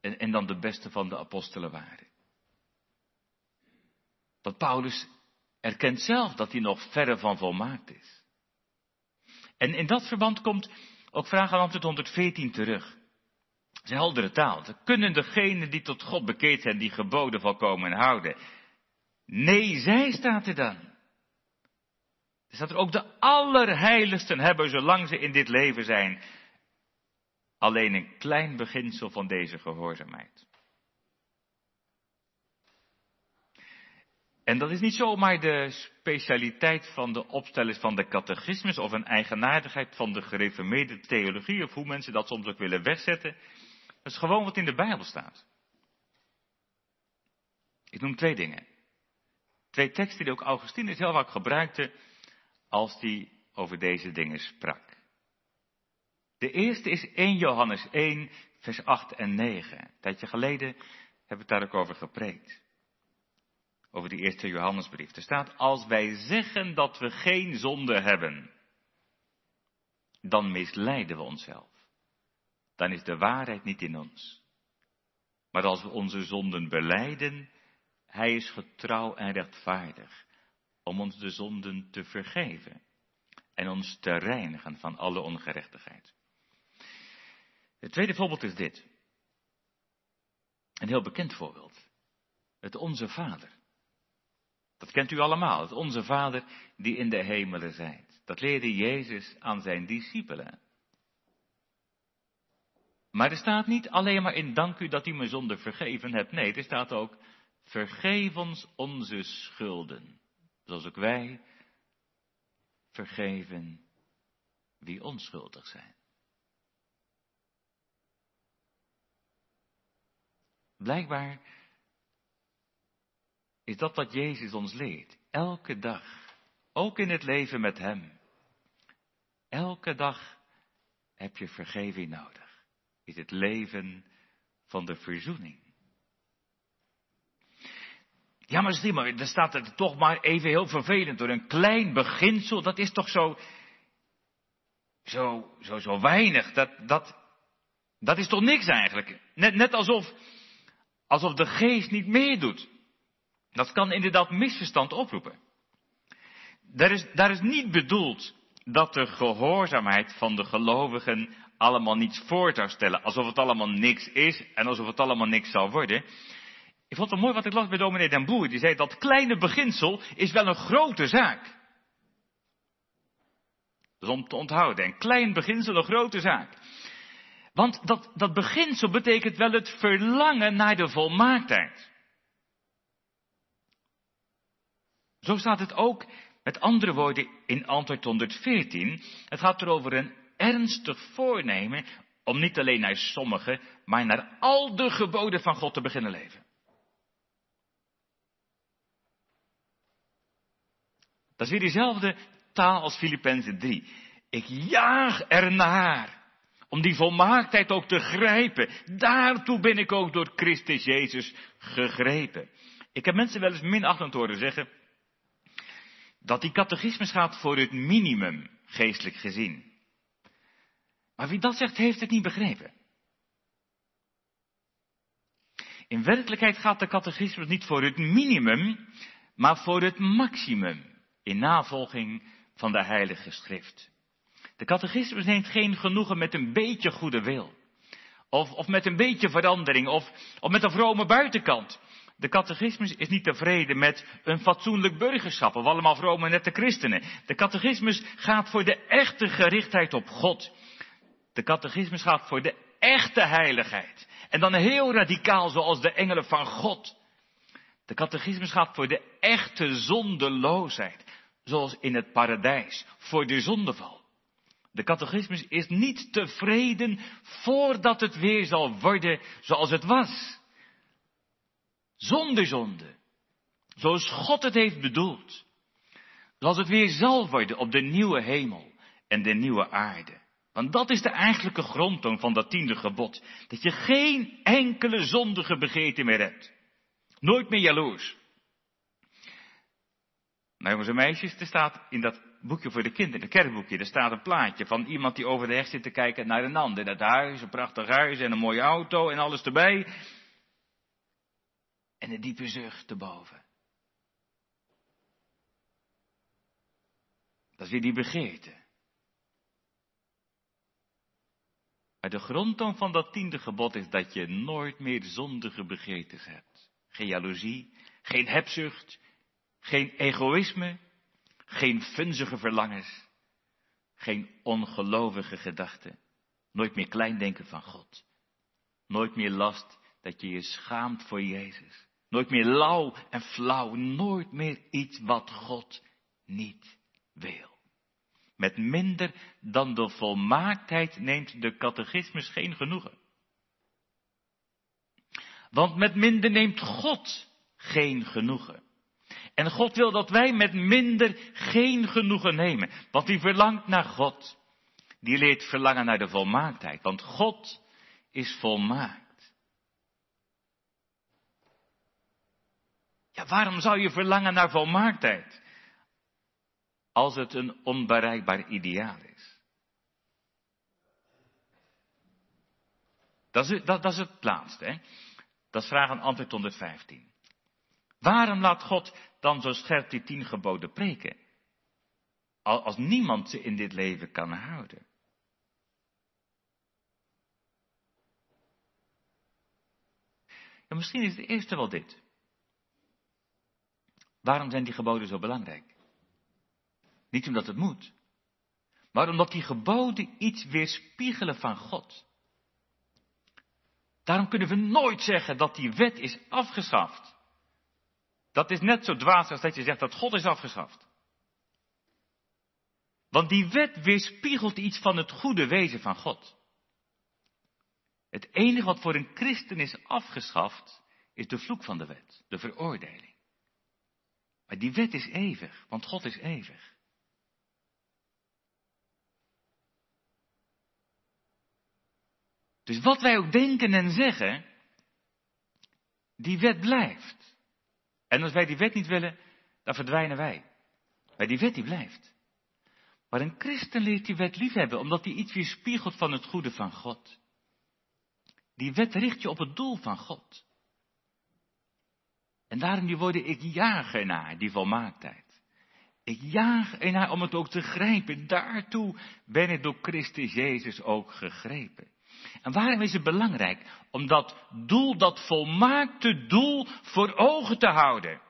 En, 0.00 0.18
en 0.18 0.30
dan 0.30 0.46
de 0.46 0.58
beste 0.58 0.90
van 0.90 1.08
de 1.08 1.18
apostelen 1.18 1.70
waren. 1.70 2.08
Want 4.42 4.58
Paulus 4.58 5.08
erkent 5.60 6.00
zelf 6.00 6.34
dat 6.34 6.52
hij 6.52 6.60
nog 6.60 6.92
verre 6.92 7.18
van 7.18 7.38
volmaakt 7.38 7.90
is. 7.90 8.22
En 9.56 9.74
in 9.74 9.86
dat 9.86 10.08
verband 10.08 10.40
komt 10.40 10.70
ook 11.10 11.26
vraag 11.26 11.52
aan 11.52 11.60
antwoord 11.60 11.84
114 11.84 12.52
terug. 12.52 13.02
Een 13.84 13.96
heldere 13.96 14.30
taal. 14.30 14.64
Kunnen 14.84 15.12
degenen 15.12 15.70
die 15.70 15.82
tot 15.82 16.02
God 16.02 16.24
bekeerd 16.24 16.62
zijn, 16.62 16.78
die 16.78 16.90
geboden 16.90 17.40
volkomen 17.40 17.92
houden? 17.92 18.36
Nee, 19.26 19.78
zij 19.78 20.12
staat 20.12 20.46
er 20.46 20.54
dan. 20.54 20.76
Er 22.48 22.56
staat 22.56 22.70
er 22.70 22.76
ook 22.76 22.92
de 22.92 23.18
allerheiligsten 23.18 24.40
hebben, 24.40 24.70
zolang 24.70 25.08
ze 25.08 25.18
in 25.18 25.32
dit 25.32 25.48
leven 25.48 25.84
zijn, 25.84 26.22
alleen 27.58 27.94
een 27.94 28.18
klein 28.18 28.56
beginsel 28.56 29.10
van 29.10 29.26
deze 29.26 29.58
gehoorzaamheid. 29.58 30.46
En 34.44 34.58
dat 34.58 34.70
is 34.70 34.80
niet 34.80 34.94
zomaar 34.94 35.40
de 35.40 35.70
specialiteit 35.70 36.90
van 36.94 37.12
de 37.12 37.26
opstellers 37.26 37.78
van 37.78 37.94
de 37.94 38.08
catechismus 38.08 38.78
of 38.78 38.92
een 38.92 39.04
eigenaardigheid 39.04 39.96
van 39.96 40.12
de 40.12 40.22
gereformeerde 40.22 41.00
theologie 41.00 41.64
of 41.64 41.74
hoe 41.74 41.86
mensen 41.86 42.12
dat 42.12 42.28
soms 42.28 42.46
ook 42.46 42.58
willen 42.58 42.82
wegzetten. 42.82 43.36
Dat 44.04 44.12
is 44.12 44.18
gewoon 44.18 44.44
wat 44.44 44.56
in 44.56 44.64
de 44.64 44.74
Bijbel 44.74 45.04
staat. 45.04 45.46
Ik 47.90 48.00
noem 48.00 48.16
twee 48.16 48.34
dingen. 48.34 48.66
Twee 49.70 49.90
teksten 49.90 50.24
die 50.24 50.32
ook 50.32 50.42
Augustinus 50.42 50.98
heel 50.98 51.12
vaak 51.12 51.28
gebruikte 51.28 51.92
als 52.68 53.00
hij 53.00 53.32
over 53.54 53.78
deze 53.78 54.12
dingen 54.12 54.38
sprak. 54.38 54.96
De 56.38 56.50
eerste 56.50 56.90
is 56.90 57.12
1 57.12 57.36
Johannes 57.36 57.88
1, 57.90 58.30
vers 58.58 58.84
8 58.84 59.12
en 59.12 59.34
9. 59.34 59.78
Een 59.78 59.90
tijdje 60.00 60.26
geleden 60.26 60.76
heb 61.26 61.40
ik 61.40 61.48
daar 61.48 61.62
ook 61.62 61.74
over 61.74 61.94
gepreekt. 61.94 62.62
Over 63.90 64.08
die 64.08 64.20
eerste 64.20 64.48
Johannesbrief. 64.48 65.16
Er 65.16 65.22
staat, 65.22 65.56
als 65.56 65.86
wij 65.86 66.14
zeggen 66.14 66.74
dat 66.74 66.98
we 66.98 67.10
geen 67.10 67.56
zonde 67.56 68.00
hebben, 68.00 68.50
dan 70.20 70.50
misleiden 70.50 71.16
we 71.16 71.22
onszelf. 71.22 71.73
Dan 72.76 72.92
is 72.92 73.04
de 73.04 73.16
waarheid 73.16 73.64
niet 73.64 73.82
in 73.82 73.96
ons. 73.96 74.42
Maar 75.50 75.64
als 75.64 75.82
we 75.82 75.88
onze 75.88 76.22
zonden 76.22 76.68
beleiden, 76.68 77.50
hij 78.06 78.34
is 78.34 78.50
getrouw 78.50 79.14
en 79.14 79.32
rechtvaardig 79.32 80.26
om 80.82 81.00
ons 81.00 81.18
de 81.18 81.30
zonden 81.30 81.90
te 81.90 82.04
vergeven 82.04 82.82
en 83.54 83.68
ons 83.68 83.98
te 83.98 84.18
reinigen 84.18 84.76
van 84.76 84.96
alle 84.96 85.20
ongerechtigheid. 85.20 86.14
Het 87.80 87.92
tweede 87.92 88.14
voorbeeld 88.14 88.42
is 88.42 88.54
dit. 88.54 88.86
Een 90.74 90.88
heel 90.88 91.02
bekend 91.02 91.34
voorbeeld. 91.34 91.88
Het 92.60 92.76
Onze 92.76 93.08
Vader. 93.08 93.50
Dat 94.78 94.90
kent 94.90 95.10
u 95.10 95.18
allemaal. 95.18 95.60
Het 95.60 95.72
Onze 95.72 96.04
Vader 96.04 96.44
die 96.76 96.96
in 96.96 97.08
de 97.08 97.22
hemelen 97.24 97.72
zijt. 97.72 98.20
Dat 98.24 98.40
leerde 98.40 98.74
Jezus 98.74 99.36
aan 99.38 99.60
zijn 99.60 99.86
discipelen. 99.86 100.60
Maar 103.14 103.30
er 103.30 103.36
staat 103.36 103.66
niet 103.66 103.88
alleen 103.88 104.22
maar 104.22 104.34
in 104.34 104.54
dank 104.54 104.78
u 104.78 104.88
dat 104.88 105.06
u 105.06 105.12
me 105.12 105.26
zonde 105.26 105.56
vergeven 105.56 106.14
hebt. 106.14 106.32
Nee, 106.32 106.52
er 106.52 106.64
staat 106.64 106.92
ook 106.92 107.16
vergeef 107.62 108.36
ons 108.36 108.66
onze 108.76 109.22
schulden. 109.22 110.20
Zoals 110.64 110.86
ook 110.86 110.96
wij 110.96 111.40
vergeven 112.90 113.86
wie 114.78 115.02
onschuldig 115.02 115.66
zijn. 115.66 115.94
Blijkbaar 120.76 121.40
is 123.64 123.76
dat 123.76 123.96
wat 123.96 124.12
Jezus 124.12 124.54
ons 124.54 124.72
leert. 124.72 125.18
Elke 125.30 125.78
dag. 125.78 126.32
Ook 126.72 126.98
in 126.98 127.10
het 127.10 127.22
leven 127.22 127.60
met 127.60 127.78
Hem. 127.78 128.18
Elke 129.48 129.94
dag 129.94 130.38
heb 131.14 131.36
je 131.36 131.48
vergeving 131.48 132.08
nodig. 132.08 132.43
Is 133.04 133.16
het 133.16 133.30
leven 133.30 134.04
van 134.66 134.84
de 134.84 134.96
verzoening. 134.96 135.62
Ja, 138.46 138.60
maar 138.60 138.72
zie 138.72 138.92
maar, 138.92 139.06
er 139.06 139.26
staat 139.26 139.54
er 139.54 139.74
toch 139.74 139.98
maar 139.98 140.20
even 140.20 140.48
heel 140.48 140.66
vervelend 140.66 141.18
door. 141.18 141.28
Een 141.28 141.46
klein 141.46 141.92
beginsel, 141.92 142.62
dat 142.62 142.78
is 142.78 142.92
toch 142.92 143.08
zo, 143.08 143.38
zo, 145.02 145.50
zo, 145.60 145.78
zo 145.78 146.00
weinig. 146.00 146.52
Dat, 146.52 146.70
dat, 146.86 147.16
dat 147.98 148.18
is 148.18 148.28
toch 148.28 148.40
niks 148.40 148.66
eigenlijk. 148.66 149.20
Net, 149.34 149.54
net 149.54 149.74
alsof, 149.74 150.12
alsof 151.06 151.34
de 151.34 151.46
geest 151.46 151.90
niet 151.90 152.06
meedoet. 152.06 152.68
Dat 153.52 153.72
kan 153.72 153.92
inderdaad 153.92 154.30
misverstand 154.30 154.92
oproepen. 154.92 155.38
Daar 156.62 156.90
is, 156.90 157.06
daar 157.14 157.30
is 157.30 157.40
niet 157.40 157.70
bedoeld 157.70 158.34
dat 158.64 158.92
de 158.92 159.06
gehoorzaamheid 159.06 160.14
van 160.14 160.36
de 160.36 160.44
gelovigen 160.44 161.34
allemaal 161.58 161.94
niets 161.94 162.22
voor 162.26 162.54
zou 162.54 162.68
stellen. 162.68 163.02
Alsof 163.02 163.26
het 163.26 163.38
allemaal 163.38 163.68
niks 163.68 164.08
is 164.08 164.44
en 164.54 164.66
alsof 164.66 164.86
het 164.86 165.00
allemaal 165.00 165.26
niks 165.26 165.50
zal 165.50 165.70
worden. 165.70 166.04
Ik 166.88 166.96
vond 166.96 167.10
het 167.10 167.20
mooi 167.20 167.34
wat 167.34 167.46
ik 167.46 167.52
las 167.52 167.68
bij 167.68 167.78
dominee 167.78 168.08
Den 168.08 168.24
Boer. 168.24 168.48
Die 168.48 168.58
zei 168.58 168.74
dat 168.74 168.98
kleine 168.98 169.36
beginsel 169.36 170.00
is 170.14 170.32
wel 170.32 170.46
een 170.46 170.54
grote 170.54 171.06
zaak. 171.06 171.62
Dus 173.98 174.08
om 174.08 174.28
te 174.28 174.36
onthouden. 174.36 174.84
Een 174.84 174.98
klein 174.98 175.32
beginsel, 175.32 175.76
een 175.76 175.84
grote 175.84 176.20
zaak. 176.20 176.58
Want 177.52 177.86
dat, 177.86 178.10
dat 178.14 178.34
beginsel 178.34 178.90
betekent 178.90 179.36
wel 179.36 179.50
het 179.50 179.76
verlangen 179.78 180.56
naar 180.56 180.76
de 180.76 180.88
volmaaktheid. 180.88 181.92
Zo 185.20 185.36
staat 185.36 185.58
het 185.58 185.74
ook, 185.74 186.06
met 186.42 186.60
andere 186.60 186.92
woorden, 186.92 187.28
in 187.46 187.66
antwoord 187.66 188.04
114. 188.04 189.02
Het 189.28 189.40
gaat 189.40 189.62
erover 189.62 189.92
een 189.92 190.23
ernstig 190.36 191.00
voornemen 191.00 191.84
om 192.24 192.40
niet 192.40 192.58
alleen 192.58 192.80
naar 192.80 192.96
sommige, 192.96 193.60
maar 193.84 194.06
naar 194.06 194.36
al 194.40 194.76
de 194.76 194.90
geboden 194.90 195.40
van 195.40 195.54
God 195.54 195.74
te 195.74 195.80
beginnen 195.80 196.10
leven. 196.10 196.44
Dat 201.36 201.46
is 201.46 201.50
weer 201.50 201.60
diezelfde 201.60 202.16
taal 202.52 202.80
als 202.80 202.96
Filippenzen 202.96 203.58
3. 203.58 203.88
Ik 204.30 204.44
jaag 204.46 205.20
ernaar 205.20 206.22
om 206.68 206.82
die 206.82 206.94
volmaaktheid 206.94 207.70
ook 207.70 207.88
te 207.88 207.98
grijpen. 207.98 208.68
Daartoe 208.96 209.60
ben 209.60 209.78
ik 209.78 209.92
ook 209.92 210.12
door 210.12 210.32
Christus 210.36 210.84
Jezus 210.84 211.34
gegrepen. 211.58 212.48
Ik 212.92 213.04
heb 213.04 213.14
mensen 213.14 213.40
wel 213.40 213.50
eens 213.50 213.60
minachtend 213.60 214.14
horen 214.14 214.38
zeggen 214.38 214.68
dat 216.20 216.40
die 216.40 216.52
catechismus 216.52 217.10
gaat 217.10 217.40
voor 217.40 217.56
het 217.56 217.72
minimum, 217.72 218.50
geestelijk 218.66 219.16
gezien. 219.16 219.73
Maar 221.16 221.28
wie 221.28 221.38
dat 221.38 221.56
zegt, 221.56 221.76
heeft 221.76 222.00
het 222.00 222.10
niet 222.10 222.22
begrepen. 222.22 222.72
In 225.88 226.02
werkelijkheid 226.02 226.58
gaat 226.58 226.78
de 226.78 226.86
catechismus 226.86 227.46
niet 227.46 227.64
voor 227.64 227.82
het 227.82 227.96
minimum, 227.96 228.88
maar 229.34 229.56
voor 229.56 229.82
het 229.82 229.98
maximum 229.98 230.84
in 231.22 231.38
navolging 231.38 232.22
van 232.54 232.72
de 232.72 232.84
Heilige 232.84 233.30
Schrift. 233.30 233.90
De 234.56 234.64
catechismus 234.64 235.24
neemt 235.24 235.46
geen 235.46 235.76
genoegen 235.76 236.18
met 236.18 236.34
een 236.34 236.52
beetje 236.52 236.90
goede 236.90 237.22
wil. 237.22 237.54
Of, 238.30 238.52
of 238.52 238.66
met 238.66 238.86
een 238.86 238.96
beetje 238.96 239.30
verandering, 239.30 239.88
of, 239.88 240.10
of 240.40 240.50
met 240.50 240.62
een 240.62 240.70
vrome 240.70 241.06
buitenkant. 241.06 241.80
De 242.16 242.28
catechismus 242.28 242.94
is 242.94 243.08
niet 243.08 243.24
tevreden 243.24 243.78
met 243.78 244.06
een 244.24 244.38
fatsoenlijk 244.38 244.98
burgerschap, 244.98 245.56
of 245.56 245.64
allemaal 245.64 245.96
vrome 245.96 246.28
nette 246.28 246.50
christenen. 246.50 247.02
De 247.26 247.34
catechismus 247.34 248.02
gaat 248.16 248.50
voor 248.50 248.64
de 248.64 248.86
echte 248.86 249.28
gerichtheid 249.28 249.94
op 249.94 250.06
God. 250.06 250.52
De 251.34 251.42
catechismus 251.42 252.02
gaat 252.02 252.28
voor 252.28 252.42
de 252.42 252.54
echte 252.78 253.20
heiligheid. 253.20 254.08
En 254.28 254.40
dan 254.40 254.54
heel 254.54 254.92
radicaal 254.92 255.48
zoals 255.48 255.80
de 255.80 255.92
engelen 255.92 256.24
van 256.24 256.46
God. 256.46 256.96
De 257.86 257.94
catechismus 257.94 258.50
gaat 258.50 258.74
voor 258.74 258.88
de 258.88 259.16
echte 259.20 259.74
zondeloosheid, 259.74 261.04
zoals 261.44 261.76
in 261.80 261.94
het 261.94 262.12
paradijs, 262.12 262.86
voor 262.98 263.26
de 263.26 263.40
zondeval. 263.40 264.00
De 264.72 264.82
catechismus 264.82 265.46
is 265.48 265.68
niet 265.68 266.12
tevreden 266.12 267.00
voordat 267.22 268.00
het 268.00 268.18
weer 268.18 268.44
zal 268.44 268.78
worden 268.78 269.20
zoals 269.40 269.70
het 269.70 269.84
was. 269.84 270.40
Zonder 271.96 272.46
zonde. 272.46 272.96
Zoals 273.76 274.10
God 274.10 274.42
het 274.42 274.54
heeft 274.54 274.80
bedoeld. 274.80 275.44
Zoals 276.38 276.56
het 276.56 276.68
weer 276.68 276.88
zal 276.88 277.28
worden 277.28 277.56
op 277.56 277.70
de 277.70 277.80
nieuwe 277.80 278.22
hemel 278.22 278.72
en 279.08 279.22
de 279.22 279.34
nieuwe 279.34 279.70
aarde. 279.70 280.22
Want 280.54 280.72
dat 280.72 280.90
is 280.90 281.02
de 281.02 281.10
eigenlijke 281.10 281.62
grondtoon 281.62 282.18
van 282.18 282.32
dat 282.32 282.50
tiende 282.50 282.74
gebod. 282.74 283.24
Dat 283.48 283.62
je 283.62 283.70
geen 283.70 284.40
enkele 284.42 285.04
zondige 285.04 285.58
begeerte 285.58 286.04
meer 286.04 286.18
hebt. 286.18 286.52
Nooit 287.20 287.50
meer 287.50 287.60
jaloers. 287.60 288.16
Maar 290.58 290.70
jongens 290.70 290.88
en 290.88 290.94
meisjes, 290.94 291.40
er 291.40 291.46
staat 291.46 291.86
in 291.90 292.00
dat 292.00 292.20
boekje 292.40 292.70
voor 292.70 292.82
de 292.82 292.92
kinderen, 292.92 293.22
een 293.22 293.28
kerkboekje, 293.28 293.78
er 293.78 293.86
staat 293.86 294.12
een 294.12 294.22
plaatje 294.22 294.66
van 294.66 294.86
iemand 294.86 295.16
die 295.16 295.26
over 295.26 295.46
de 295.46 295.54
heg 295.54 295.66
zit 295.66 295.82
te 295.82 295.90
kijken 295.90 296.26
naar 296.26 296.44
een 296.44 296.56
ander. 296.56 296.84
Dat 296.84 297.00
huis, 297.00 297.42
een 297.42 297.48
prachtig 297.48 297.88
huis 297.88 298.20
en 298.20 298.32
een 298.32 298.38
mooie 298.38 298.60
auto 298.60 299.10
en 299.10 299.18
alles 299.18 299.42
erbij. 299.42 299.86
En 301.98 302.10
een 302.10 302.20
diepe 302.20 302.48
zucht 302.48 302.90
erboven. 302.90 303.44
Dat 307.56 307.66
is 307.66 307.72
weer 307.72 307.80
die 307.80 307.92
begeerte. 307.92 308.63
Maar 312.04 312.12
de 312.12 312.18
grondtoon 312.18 312.76
van 312.76 312.92
dat 312.92 313.12
tiende 313.12 313.38
gebod 313.38 313.74
is 313.74 313.88
dat 313.88 314.12
je 314.12 314.26
nooit 314.26 314.78
meer 314.78 315.04
zondige 315.04 315.64
begeertes 315.64 316.24
hebt. 316.24 316.70
Geen 316.88 317.06
jaloezie, 317.06 317.74
geen 318.02 318.26
hebzucht, 318.26 318.98
geen 319.60 319.90
egoïsme, 319.90 320.78
geen 321.36 321.82
funzige 321.82 322.38
verlangens, 322.38 323.08
geen 323.94 324.40
ongelovige 324.42 325.36
gedachten, 325.36 325.98
nooit 326.52 326.74
meer 326.74 326.88
klein 326.88 327.18
denken 327.18 327.46
van 327.46 327.62
God, 327.62 328.04
nooit 328.86 329.16
meer 329.16 329.30
last 329.30 329.78
dat 330.00 330.20
je 330.20 330.28
je 330.28 330.42
schaamt 330.42 331.02
voor 331.02 331.22
Jezus, 331.22 331.86
nooit 332.08 332.30
meer 332.30 332.44
lauw 332.44 332.94
en 333.10 333.20
flauw, 333.20 333.74
nooit 333.74 334.32
meer 334.32 334.60
iets 334.70 335.00
wat 335.00 335.30
God 335.30 335.82
niet 336.24 336.78
wil. 337.12 337.53
Met 338.36 338.56
minder 338.56 339.14
dan 339.40 339.74
de 339.74 339.88
volmaaktheid 339.88 340.98
neemt 340.98 341.42
de 341.42 341.56
catechismus 341.56 342.28
geen 342.28 342.54
genoegen. 342.54 342.98
Want 345.50 345.76
met 345.76 345.94
minder 345.94 346.30
neemt 346.30 346.60
God 346.60 347.30
geen 347.56 348.04
genoegen. 348.04 348.62
En 349.34 349.50
God 349.50 349.76
wil 349.76 349.90
dat 349.90 350.10
wij 350.10 350.32
met 350.32 350.52
minder 350.52 351.16
geen 351.32 351.88
genoegen 351.88 352.34
nemen. 352.34 352.70
Want 352.90 353.06
die 353.06 353.20
verlangt 353.20 353.66
naar 353.66 353.84
God. 353.84 354.38
Die 355.00 355.18
leert 355.18 355.44
verlangen 355.44 355.84
naar 355.84 355.98
de 355.98 356.08
volmaaktheid. 356.08 356.82
Want 356.82 357.02
God 357.02 357.62
is 358.10 358.36
volmaakt. 358.40 359.32
Ja, 363.10 363.26
waarom 363.26 363.60
zou 363.60 363.80
je 363.80 363.90
verlangen 363.90 364.34
naar 364.34 364.50
volmaaktheid? 364.50 365.42
Als 366.94 367.14
het 367.14 367.34
een 367.34 367.64
onbereikbaar 367.64 368.48
ideaal 368.48 368.98
is. 369.00 369.38
Dat 373.30 373.50
is, 373.50 373.64
dat, 373.64 373.82
dat 373.82 373.96
het 373.96 374.24
laatste. 374.24 374.64
Hè? 374.64 374.78
Dat 375.50 375.62
is 375.62 375.68
vraag 375.68 375.90
en 375.90 376.00
antwoord 376.00 376.30
115. 376.30 377.12
Waarom 377.98 378.40
laat 378.40 378.62
God 378.62 378.96
dan 379.20 379.40
zo 379.40 379.52
scherp 379.52 379.90
die 379.90 380.02
tien 380.02 380.24
geboden 380.24 380.72
preken? 380.72 381.16
Als 382.42 382.76
niemand 382.76 383.30
ze 383.30 383.42
in 383.42 383.56
dit 383.56 383.72
leven 383.72 384.12
kan 384.12 384.32
houden. 384.32 384.86
En 390.68 390.76
misschien 390.76 391.02
is 391.02 391.16
het 391.16 391.26
eerste 391.28 391.56
wel 391.56 391.68
dit. 391.68 392.02
Waarom 394.20 394.50
zijn 394.50 394.64
die 394.64 394.74
geboden 394.74 395.08
zo 395.08 395.18
belangrijk? 395.18 395.73
Niet 397.14 397.26
omdat 397.26 397.46
het 397.46 397.56
moet, 397.56 397.92
maar 398.92 399.08
omdat 399.08 399.30
die 399.30 399.42
geboden 399.42 400.14
iets 400.18 400.44
weerspiegelen 400.44 401.36
van 401.36 401.56
God. 401.56 402.06
Daarom 404.04 404.28
kunnen 404.28 404.48
we 404.48 404.54
nooit 404.54 405.02
zeggen 405.02 405.36
dat 405.36 405.54
die 405.54 405.72
wet 405.72 405.98
is 405.98 406.18
afgeschaft. 406.28 407.14
Dat 408.32 408.50
is 408.50 408.60
net 408.60 408.84
zo 408.84 408.96
dwaas 408.96 409.28
als 409.28 409.40
dat 409.40 409.54
je 409.54 409.62
zegt 409.62 409.80
dat 409.80 409.94
God 409.94 410.12
is 410.12 410.24
afgeschaft. 410.24 410.86
Want 413.08 413.28
die 413.28 413.48
wet 413.48 413.80
weerspiegelt 413.84 414.58
iets 414.58 414.78
van 414.78 414.96
het 414.96 415.10
goede 415.10 415.46
wezen 415.46 415.80
van 415.80 415.96
God. 415.96 416.36
Het 418.10 418.28
enige 418.32 418.66
wat 418.66 418.80
voor 418.80 418.94
een 418.94 419.10
christen 419.14 419.60
is 419.60 419.84
afgeschaft, 419.84 420.82
is 421.12 421.26
de 421.26 421.38
vloek 421.38 421.64
van 421.64 421.78
de 421.78 421.86
wet, 421.86 422.24
de 422.28 422.38
veroordeling. 422.38 423.14
Maar 424.46 424.58
die 424.58 424.72
wet 424.72 424.94
is 424.94 425.06
eeuwig, 425.06 425.66
want 425.68 425.86
God 425.86 426.04
is 426.04 426.16
eeuwig. 426.16 426.73
Dus 432.64 432.80
wat 432.80 433.00
wij 433.00 433.18
ook 433.18 433.32
denken 433.32 433.74
en 433.74 433.90
zeggen, 433.90 434.44
die 436.16 436.38
wet 436.38 436.60
blijft. 436.60 437.36
En 438.08 438.22
als 438.22 438.32
wij 438.32 438.46
die 438.46 438.56
wet 438.56 438.74
niet 438.74 438.86
willen, 438.86 439.18
dan 439.64 439.74
verdwijnen 439.74 440.16
wij. 440.16 440.44
Maar 441.16 441.26
die 441.26 441.38
wet 441.38 441.54
die 441.54 441.64
blijft. 441.64 442.12
Maar 443.10 443.20
een 443.20 443.34
christen 443.38 443.82
leert 443.82 444.06
die 444.06 444.16
wet 444.16 444.36
liefhebben, 444.36 444.78
omdat 444.78 445.04
die 445.04 445.14
iets 445.14 445.32
weerspiegelt 445.32 445.94
van 445.94 446.12
het 446.12 446.24
goede 446.24 446.50
van 446.50 446.72
God. 446.72 447.18
Die 448.54 448.72
wet 448.72 448.94
richt 448.94 449.22
je 449.22 449.30
op 449.30 449.38
het 449.38 449.56
doel 449.56 449.76
van 449.76 449.96
God. 449.96 450.44
En 452.48 452.58
daarom 452.58 452.86
die 452.86 452.96
woorden, 452.96 453.26
ik 453.26 453.40
jaag 453.40 453.94
ernaar, 453.94 454.38
die 454.38 454.50
volmaaktheid. 454.50 455.42
Ik 456.04 456.20
jaag 456.22 456.78
ernaar 456.78 457.10
om 457.10 457.20
het 457.20 457.34
ook 457.34 457.48
te 457.50 457.60
grijpen. 457.60 458.26
Daartoe 458.26 458.98
ben 459.24 459.50
ik 459.50 459.62
door 459.62 459.78
Christus 459.82 460.32
Jezus 460.32 460.82
ook 460.82 461.12
gegrepen. 461.12 461.93
En 462.42 462.52
waarom 462.52 462.82
is 462.82 462.92
het 462.92 463.02
belangrijk? 463.02 463.58
Om 463.90 464.06
dat 464.06 464.36
doel, 464.66 464.96
dat 464.96 465.26
volmaakte 465.26 466.26
doel 466.26 466.66
voor 466.82 467.14
ogen 467.16 467.58
te 467.58 467.68
houden. 467.68 468.20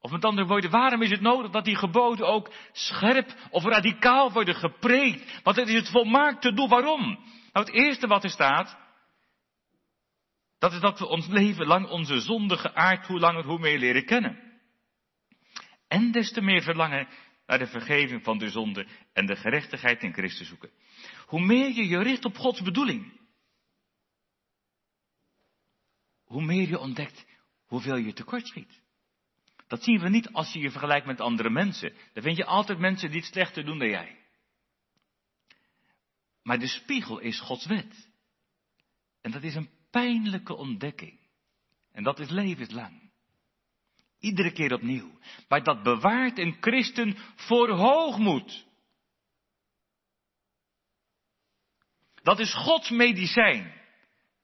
Of 0.00 0.10
met 0.10 0.24
andere 0.24 0.46
woorden, 0.46 0.70
waarom 0.70 1.02
is 1.02 1.10
het 1.10 1.20
nodig 1.20 1.50
dat 1.50 1.64
die 1.64 1.76
geboden 1.76 2.26
ook 2.26 2.52
scherp 2.72 3.34
of 3.50 3.64
radicaal 3.64 4.32
worden 4.32 4.54
gepreekt? 4.54 5.40
Want 5.42 5.56
het 5.56 5.68
is 5.68 5.74
het 5.74 5.90
volmaakte 5.90 6.52
doel. 6.52 6.68
Waarom? 6.68 7.00
Nou, 7.52 7.66
het 7.66 7.72
eerste 7.74 8.06
wat 8.06 8.24
er 8.24 8.30
staat, 8.30 8.78
dat 10.58 10.72
is 10.72 10.80
dat 10.80 10.98
we 10.98 11.06
ons 11.06 11.26
leven 11.26 11.66
lang 11.66 11.88
onze 11.88 12.20
zondige 12.20 12.74
aard 12.74 13.06
hoe 13.06 13.18
langer 13.18 13.44
hoe 13.44 13.58
meer 13.58 13.78
leren 13.78 14.04
kennen. 14.04 14.46
En 15.88 16.12
des 16.12 16.32
te 16.32 16.40
meer 16.40 16.62
verlangen 16.62 17.08
naar 17.46 17.58
de 17.58 17.66
vergeving 17.66 18.24
van 18.24 18.38
de 18.38 18.48
zonde 18.48 18.86
en 19.12 19.26
de 19.26 19.36
gerechtigheid 19.36 20.02
in 20.02 20.12
Christus 20.12 20.48
zoeken. 20.48 20.70
Hoe 21.28 21.40
meer 21.40 21.72
je 21.72 21.88
je 21.88 22.02
richt 22.02 22.24
op 22.24 22.36
Gods 22.36 22.62
bedoeling, 22.62 23.20
hoe 26.24 26.42
meer 26.42 26.68
je 26.68 26.78
ontdekt 26.78 27.26
hoeveel 27.66 27.96
je 27.96 28.12
tekortschiet. 28.12 28.82
Dat 29.66 29.82
zien 29.82 30.00
we 30.00 30.08
niet 30.08 30.32
als 30.32 30.52
je 30.52 30.58
je 30.58 30.70
vergelijkt 30.70 31.06
met 31.06 31.20
andere 31.20 31.50
mensen. 31.50 31.92
Dan 32.12 32.22
vind 32.22 32.36
je 32.36 32.44
altijd 32.44 32.78
mensen 32.78 33.10
die 33.10 33.20
het 33.20 33.30
slechter 33.32 33.64
doen 33.64 33.78
dan 33.78 33.88
jij. 33.88 34.18
Maar 36.42 36.58
de 36.58 36.66
spiegel 36.66 37.18
is 37.18 37.40
Gods 37.40 37.66
wet. 37.66 38.10
En 39.20 39.30
dat 39.30 39.42
is 39.42 39.54
een 39.54 39.70
pijnlijke 39.90 40.54
ontdekking. 40.54 41.18
En 41.92 42.02
dat 42.02 42.18
is 42.18 42.28
levenslang. 42.28 43.10
Iedere 44.18 44.52
keer 44.52 44.72
opnieuw. 44.72 45.18
Maar 45.48 45.62
dat 45.62 45.82
bewaart 45.82 46.38
een 46.38 46.56
christen 46.60 47.16
voor 47.36 47.70
hoogmoed. 47.70 48.66
Dat 52.28 52.38
is 52.38 52.54
Gods 52.54 52.90
medicijn 52.90 53.72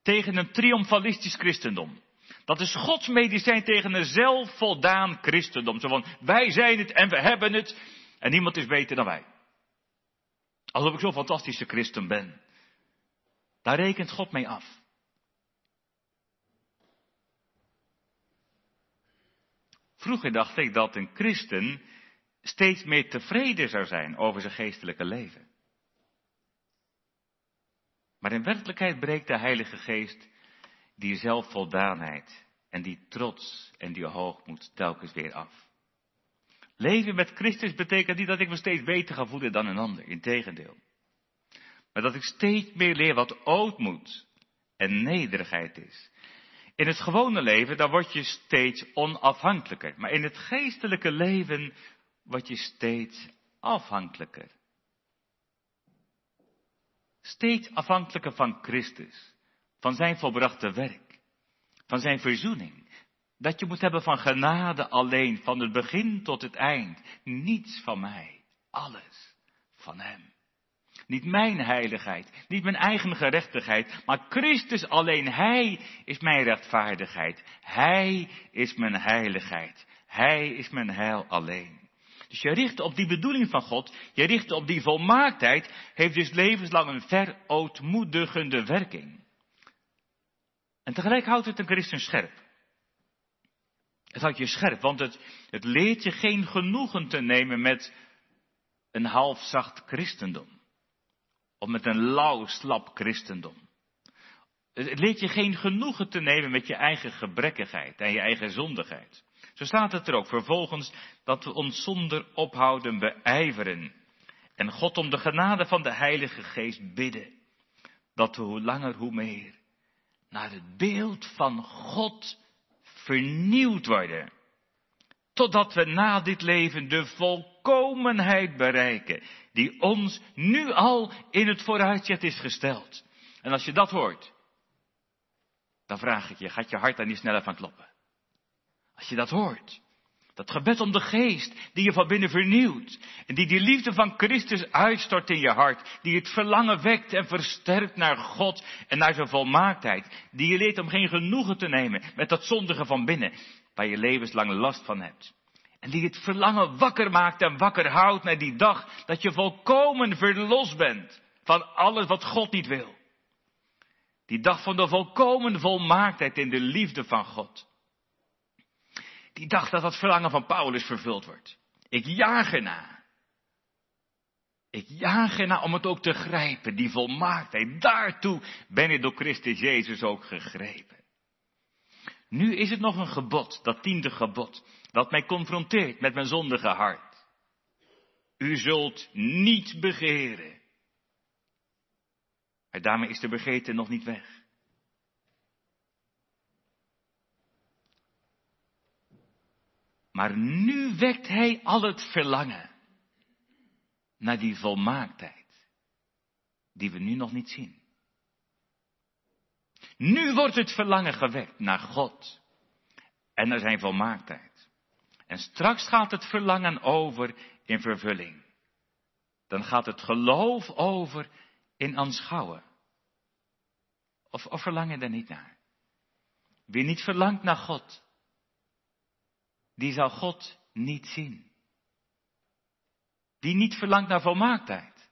tegen 0.03 0.37
een 0.37 0.53
triomfalistisch 0.53 1.35
christendom. 1.35 2.03
Dat 2.45 2.61
is 2.61 2.75
Gods 2.75 3.09
medicijn 3.09 3.65
tegen 3.65 3.95
een 3.95 4.05
zelfvoldaan 4.05 5.19
christendom. 5.23 5.81
Zo 5.81 5.89
van, 5.89 6.05
wij 6.21 6.51
zijn 6.51 6.79
het 6.79 6.93
en 6.93 7.09
we 7.09 7.21
hebben 7.21 7.53
het 7.53 7.81
en 8.19 8.31
niemand 8.31 8.57
is 8.57 8.67
beter 8.67 8.97
dan 8.97 9.05
wij. 9.05 9.25
Alsof 10.73 10.95
ik 10.95 11.01
zo'n 11.01 11.13
fantastische 11.13 11.65
christen 11.65 12.09
ben. 12.09 12.41
Daar 13.63 13.81
rekent 13.81 14.11
God 14.11 14.33
mee 14.33 14.49
af. 14.49 14.65
Vroeger 19.97 20.33
dacht 20.33 20.57
ik 20.57 20.75
dat 20.75 20.97
een 20.97 21.11
christen 21.15 21.83
steeds 22.43 22.85
meer 22.85 23.11
tevreden 23.11 23.69
zou 23.69 23.85
zijn 23.87 24.17
over 24.17 24.41
zijn 24.41 24.53
geestelijke 24.53 25.05
leven. 25.05 25.44
Maar 28.25 28.33
in 28.33 28.43
werkelijkheid 28.43 29.01
breekt 29.01 29.27
de 29.27 29.39
Heilige 29.39 29.77
Geest 29.77 30.29
die 30.97 31.17
zelfvoldaanheid 31.17 32.45
en 32.71 32.83
die 32.83 32.99
trots 33.09 33.71
en 33.79 33.93
die 33.93 34.07
hoogmoed 34.07 34.71
telkens 34.75 35.13
weer 35.13 35.33
af. 35.33 35.69
Leven 36.77 37.15
met 37.15 37.31
Christus 37.31 37.75
betekent 37.75 38.19
niet 38.19 38.27
dat 38.27 38.41
ik 38.41 38.49
me 38.49 38.57
steeds 38.57 38.83
beter 38.83 39.15
ga 39.15 39.27
voelen 39.27 39.53
dan 39.53 39.67
een 39.67 39.79
ander, 39.79 40.09
integendeel. 40.09 40.77
Maar 41.93 42.03
dat 42.03 42.15
ik 42.15 42.23
steeds 42.23 42.73
meer 42.73 42.95
leer 42.95 43.15
wat 43.15 43.47
ootmoed 43.47 44.27
en 44.77 45.03
nederigheid 45.03 45.79
is. 45.79 46.11
In 46.75 46.87
het 46.87 47.01
gewone 47.01 47.43
leven, 47.43 47.77
dan 47.77 47.91
word 47.91 48.13
je 48.13 48.23
steeds 48.23 48.85
onafhankelijker. 48.95 49.95
Maar 49.97 50.11
in 50.11 50.23
het 50.23 50.37
geestelijke 50.37 51.13
leven 51.13 51.73
word 52.23 52.49
je 52.49 52.57
steeds 52.57 53.29
afhankelijker. 53.61 54.51
Steeds 57.27 57.75
afhankelijker 57.75 58.33
van 58.33 58.59
Christus, 58.63 59.35
van 59.81 59.95
zijn 59.95 60.17
volbrachte 60.17 60.73
werk, 60.73 61.19
van 61.87 61.99
zijn 61.99 62.19
verzoening. 62.19 62.89
Dat 63.39 63.61
je 63.61 63.67
moet 63.67 63.81
hebben 63.81 64.03
van 64.03 64.19
genade 64.19 64.89
alleen, 64.89 65.39
van 65.43 65.61
het 65.61 65.73
begin 65.73 66.23
tot 66.23 66.43
het 66.43 66.55
eind. 66.55 67.03
Niets 67.25 67.81
van 67.83 68.01
mij, 68.01 68.45
alles 68.71 69.37
van 69.77 70.01
Hem. 70.01 70.33
Niet 71.07 71.25
mijn 71.25 71.59
heiligheid, 71.59 72.45
niet 72.49 72.63
mijn 72.63 72.77
eigen 72.77 73.17
gerechtigheid, 73.17 74.03
maar 74.07 74.27
Christus 74.29 74.89
alleen. 74.89 75.33
Hij 75.33 75.81
is 76.05 76.19
mijn 76.19 76.43
rechtvaardigheid. 76.43 77.45
Hij 77.61 78.31
is 78.51 78.75
mijn 78.75 78.95
heiligheid. 78.95 79.87
Hij 80.07 80.49
is 80.49 80.71
mijn 80.71 80.91
heil 80.91 81.27
alleen. 81.29 81.84
Dus 82.29 82.41
je 82.41 82.53
richt 82.53 82.81
op 82.81 82.95
die 82.95 83.07
bedoeling 83.07 83.49
van 83.49 83.63
God, 83.63 83.95
je 84.13 84.25
richt 84.25 84.51
op 84.51 84.67
die 84.67 84.83
volmaaktheid, 84.83 85.73
heeft 85.95 86.15
dus 86.15 86.31
levenslang 86.31 86.89
een 86.89 87.03
verootmoedigende 87.03 88.65
werking. 88.65 89.25
En 90.85 90.95
tegelijk 90.95 91.25
houdt 91.25 91.47
het 91.47 91.59
een 91.59 91.67
christen 91.67 91.99
scherp. 91.99 92.43
Het 94.05 94.23
houdt 94.23 94.39
je 94.39 94.47
scherp, 94.47 94.81
want 94.81 94.99
het, 94.99 95.19
het 95.51 95.65
leert 95.65 96.03
je 96.03 96.11
geen 96.11 96.47
genoegen 96.47 97.09
te 97.09 97.21
nemen 97.21 97.61
met 97.61 97.93
een 98.91 99.05
half 99.05 99.39
zacht 99.39 99.83
christendom. 99.87 100.61
Of 101.59 101.69
met 101.69 101.87
een 101.87 102.03
lauw, 102.03 102.47
slap 102.47 102.91
christendom. 102.95 103.69
Het 104.73 104.99
leert 104.99 105.21
je 105.21 105.29
geen 105.29 105.55
genoegen 105.55 106.09
te 106.09 106.21
nemen 106.21 106.51
met 106.51 106.67
je 106.67 106.75
eigen 106.75 107.13
gebrekkigheid 107.13 108.01
en 108.01 108.13
je 108.13 108.21
eigen 108.21 108.51
zondigheid. 108.51 109.25
Zo 109.55 109.65
staat 109.65 109.93
het 109.93 110.09
er 110.09 110.15
ook 110.15 110.27
vervolgens 110.27 110.93
dat 111.25 111.45
we 111.45 111.53
ons 111.53 111.83
zonder 111.83 112.27
ophouden 112.35 112.99
beijveren. 112.99 113.95
En 114.55 114.71
God 114.71 114.99
om 114.99 115.11
de 115.11 115.19
genade 115.19 115.67
van 115.67 115.83
de 115.83 115.93
Heilige 115.93 116.43
Geest 116.43 116.95
bidden. 116.95 117.33
Dat 118.15 118.37
we 118.37 118.43
hoe 118.43 118.61
langer 118.61 118.95
hoe 118.95 119.13
meer 119.13 119.55
naar 120.35 120.51
het 120.51 120.77
beeld 120.77 121.27
van 121.27 121.63
God 121.65 122.39
vernieuwd 122.83 123.87
worden. 123.87 124.33
Totdat 125.33 125.75
we 125.75 125.85
na 125.85 126.21
dit 126.21 126.43
leven 126.43 126.89
de 126.89 127.07
volkomenheid 127.07 128.57
bereiken, 128.57 129.23
die 129.53 129.81
ons 129.81 130.21
nu 130.35 130.73
al 130.73 131.13
in 131.31 131.49
het 131.49 131.63
vooruitzicht 131.63 132.23
is 132.23 132.41
gesteld. 132.41 133.05
En 133.43 133.53
als 133.53 133.65
je 133.65 133.73
dat 133.73 133.91
hoort, 133.91 134.33
dan 135.87 135.99
vraag 135.99 136.31
ik 136.31 136.39
je, 136.39 136.49
gaat 136.49 136.71
je 136.71 136.77
hart 136.77 136.97
daar 136.97 137.07
niet 137.07 137.19
sneller 137.19 137.43
van 137.43 137.55
kloppen? 137.55 137.94
Als 138.95 139.09
je 139.09 139.17
dat 139.17 139.31
hoort, 139.31 139.83
dat 140.35 140.51
gebed 140.51 140.81
om 140.81 140.93
de 140.93 141.01
geest 141.01 141.71
die 141.73 141.85
je 141.85 141.93
van 141.93 142.07
binnen 142.07 142.31
vernieuwt. 142.31 142.99
En 143.27 143.35
die 143.35 143.47
die 143.47 143.61
liefde 143.61 143.93
van 143.93 144.15
Christus 144.17 144.71
uitstort 144.71 145.31
in 145.31 145.39
je 145.39 145.51
hart. 145.51 145.99
Die 146.03 146.17
het 146.17 146.29
verlangen 146.29 146.83
wekt 146.83 147.13
en 147.13 147.27
versterkt 147.27 147.97
naar 147.97 148.17
God 148.17 148.65
en 148.89 148.99
naar 148.99 149.15
zijn 149.15 149.29
volmaaktheid. 149.29 150.27
Die 150.31 150.51
je 150.51 150.59
leert 150.59 150.79
om 150.79 150.89
geen 150.89 151.09
genoegen 151.09 151.59
te 151.59 151.69
nemen 151.69 152.03
met 152.17 152.29
dat 152.29 152.45
zondige 152.45 152.85
van 152.85 153.05
binnen. 153.05 153.33
Waar 153.75 153.87
je 153.87 153.97
levenslang 153.97 154.51
last 154.51 154.85
van 154.85 155.01
hebt. 155.01 155.35
En 155.81 155.91
die 155.91 156.05
het 156.05 156.19
verlangen 156.19 156.79
wakker 156.79 157.11
maakt 157.11 157.43
en 157.43 157.59
wakker 157.59 157.91
houdt 157.91 158.25
naar 158.25 158.39
die 158.39 158.57
dag 158.57 159.05
dat 159.07 159.23
je 159.23 159.33
volkomen 159.33 160.17
verlost 160.17 160.77
bent 160.77 161.23
van 161.45 161.75
alles 161.75 162.07
wat 162.07 162.25
God 162.25 162.53
niet 162.53 162.67
wil. 162.67 162.95
Die 164.27 164.41
dag 164.41 164.63
van 164.63 164.77
de 164.77 164.89
volkomen 164.89 165.61
volmaaktheid 165.61 166.39
in 166.39 166.51
de 166.51 166.61
liefde 166.61 167.05
van 167.05 167.25
God 167.25 167.67
die 169.35 169.47
dacht 169.47 169.71
dat 169.71 169.83
dat 169.83 169.99
verlangen 169.99 170.31
van 170.31 170.47
Paulus 170.47 170.85
vervuld 170.85 171.25
wordt. 171.25 171.59
Ik 171.89 172.07
jaag 172.07 172.53
erna. 172.53 173.05
Ik 174.71 174.85
jaag 174.89 175.39
erna 175.39 175.63
om 175.63 175.73
het 175.73 175.87
ook 175.87 176.03
te 176.03 176.13
grijpen, 176.13 176.77
die 176.77 176.91
volmaaktheid. 176.91 177.81
Daartoe 177.81 178.43
ben 178.69 178.91
ik 178.91 179.03
door 179.03 179.15
Christus 179.15 179.61
Jezus 179.61 180.03
ook 180.03 180.25
gegrepen. 180.25 181.03
Nu 182.29 182.57
is 182.57 182.71
het 182.71 182.81
nog 182.81 182.97
een 182.97 183.07
gebod, 183.07 183.61
dat 183.63 183.83
tiende 183.83 184.11
gebod, 184.11 184.65
dat 184.91 185.11
mij 185.11 185.25
confronteert 185.27 186.01
met 186.01 186.15
mijn 186.15 186.27
zondige 186.27 186.69
hart. 186.69 187.27
U 188.39 188.57
zult 188.57 189.09
niet 189.13 189.81
begeren. 189.81 190.61
Maar 192.71 192.81
daarmee 192.81 193.09
is 193.09 193.21
de 193.21 193.29
begeerte 193.29 193.73
nog 193.73 193.89
niet 193.89 194.05
weg. 194.05 194.43
Maar 200.15 200.37
nu 200.37 200.97
wekt 200.97 201.29
hij 201.29 201.61
al 201.63 201.83
het 201.83 202.03
verlangen 202.03 202.71
naar 204.19 204.39
die 204.39 204.57
volmaaktheid, 204.57 205.69
die 206.73 206.91
we 206.91 206.99
nu 206.99 207.15
nog 207.15 207.33
niet 207.33 207.49
zien. 207.49 207.83
Nu 209.97 210.35
wordt 210.35 210.55
het 210.55 210.71
verlangen 210.71 211.13
gewekt 211.13 211.59
naar 211.59 211.79
God 211.79 212.41
en 213.35 213.49
naar 213.49 213.59
zijn 213.59 213.79
volmaaktheid. 213.79 214.69
En 215.27 215.39
straks 215.39 215.89
gaat 215.89 216.11
het 216.11 216.25
verlangen 216.25 216.81
over 216.83 217.35
in 217.65 217.81
vervulling. 217.81 218.45
Dan 219.47 219.65
gaat 219.65 219.87
het 219.87 220.01
geloof 220.01 220.71
over 220.71 221.31
in 221.77 221.99
aanschouwen. 221.99 222.65
Of, 224.31 224.47
of 224.47 224.63
verlang 224.63 224.91
je 224.91 224.99
er 224.99 225.11
niet 225.11 225.29
naar? 225.29 225.57
Wie 226.65 226.85
niet 226.85 227.01
verlangt 227.01 227.43
naar 227.43 227.57
God, 227.57 228.04
die 229.75 229.93
zal 229.93 230.11
God 230.11 230.59
niet 230.73 231.07
zien. 231.07 231.53
Die 233.39 233.55
niet 233.55 233.75
verlangt 233.75 234.09
naar 234.09 234.21
volmaaktheid, 234.23 235.11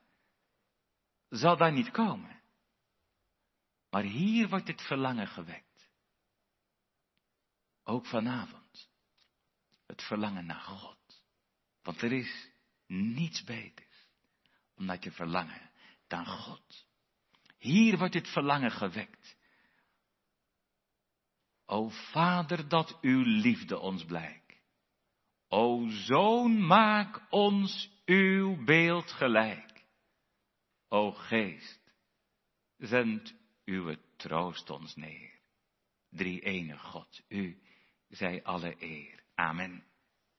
zal 1.28 1.56
daar 1.56 1.72
niet 1.72 1.90
komen. 1.90 2.42
Maar 3.90 4.02
hier 4.02 4.48
wordt 4.48 4.66
het 4.66 4.82
verlangen 4.82 5.26
gewekt. 5.26 5.90
Ook 7.84 8.06
vanavond. 8.06 8.90
Het 9.86 10.02
verlangen 10.02 10.46
naar 10.46 10.60
God. 10.60 11.24
Want 11.82 12.02
er 12.02 12.12
is 12.12 12.50
niets 12.86 13.44
beters 13.44 14.06
om 14.74 14.84
naar 14.84 14.98
te 14.98 15.10
verlangen 15.10 15.70
dan 16.06 16.26
God. 16.26 16.86
Hier 17.58 17.98
wordt 17.98 18.14
het 18.14 18.28
verlangen 18.28 18.70
gewekt. 18.70 19.36
O 21.66 21.88
Vader, 21.88 22.68
dat 22.68 22.98
uw 23.00 23.22
liefde 23.22 23.78
ons 23.78 24.04
blijkt. 24.04 24.41
O 25.54 25.88
Zoon, 25.88 26.66
maak 26.66 27.20
ons 27.30 27.90
uw 28.04 28.64
beeld 28.64 29.10
gelijk. 29.10 29.84
O 30.88 31.10
Geest, 31.10 31.80
zend 32.78 33.34
uw 33.64 33.94
troost 34.16 34.70
ons 34.70 34.96
neer. 34.96 35.40
Drie 36.10 36.40
enige 36.40 36.78
God, 36.78 37.22
u 37.28 37.62
zij 38.08 38.42
alle 38.42 38.74
eer. 38.78 39.24
Amen. 39.34 39.84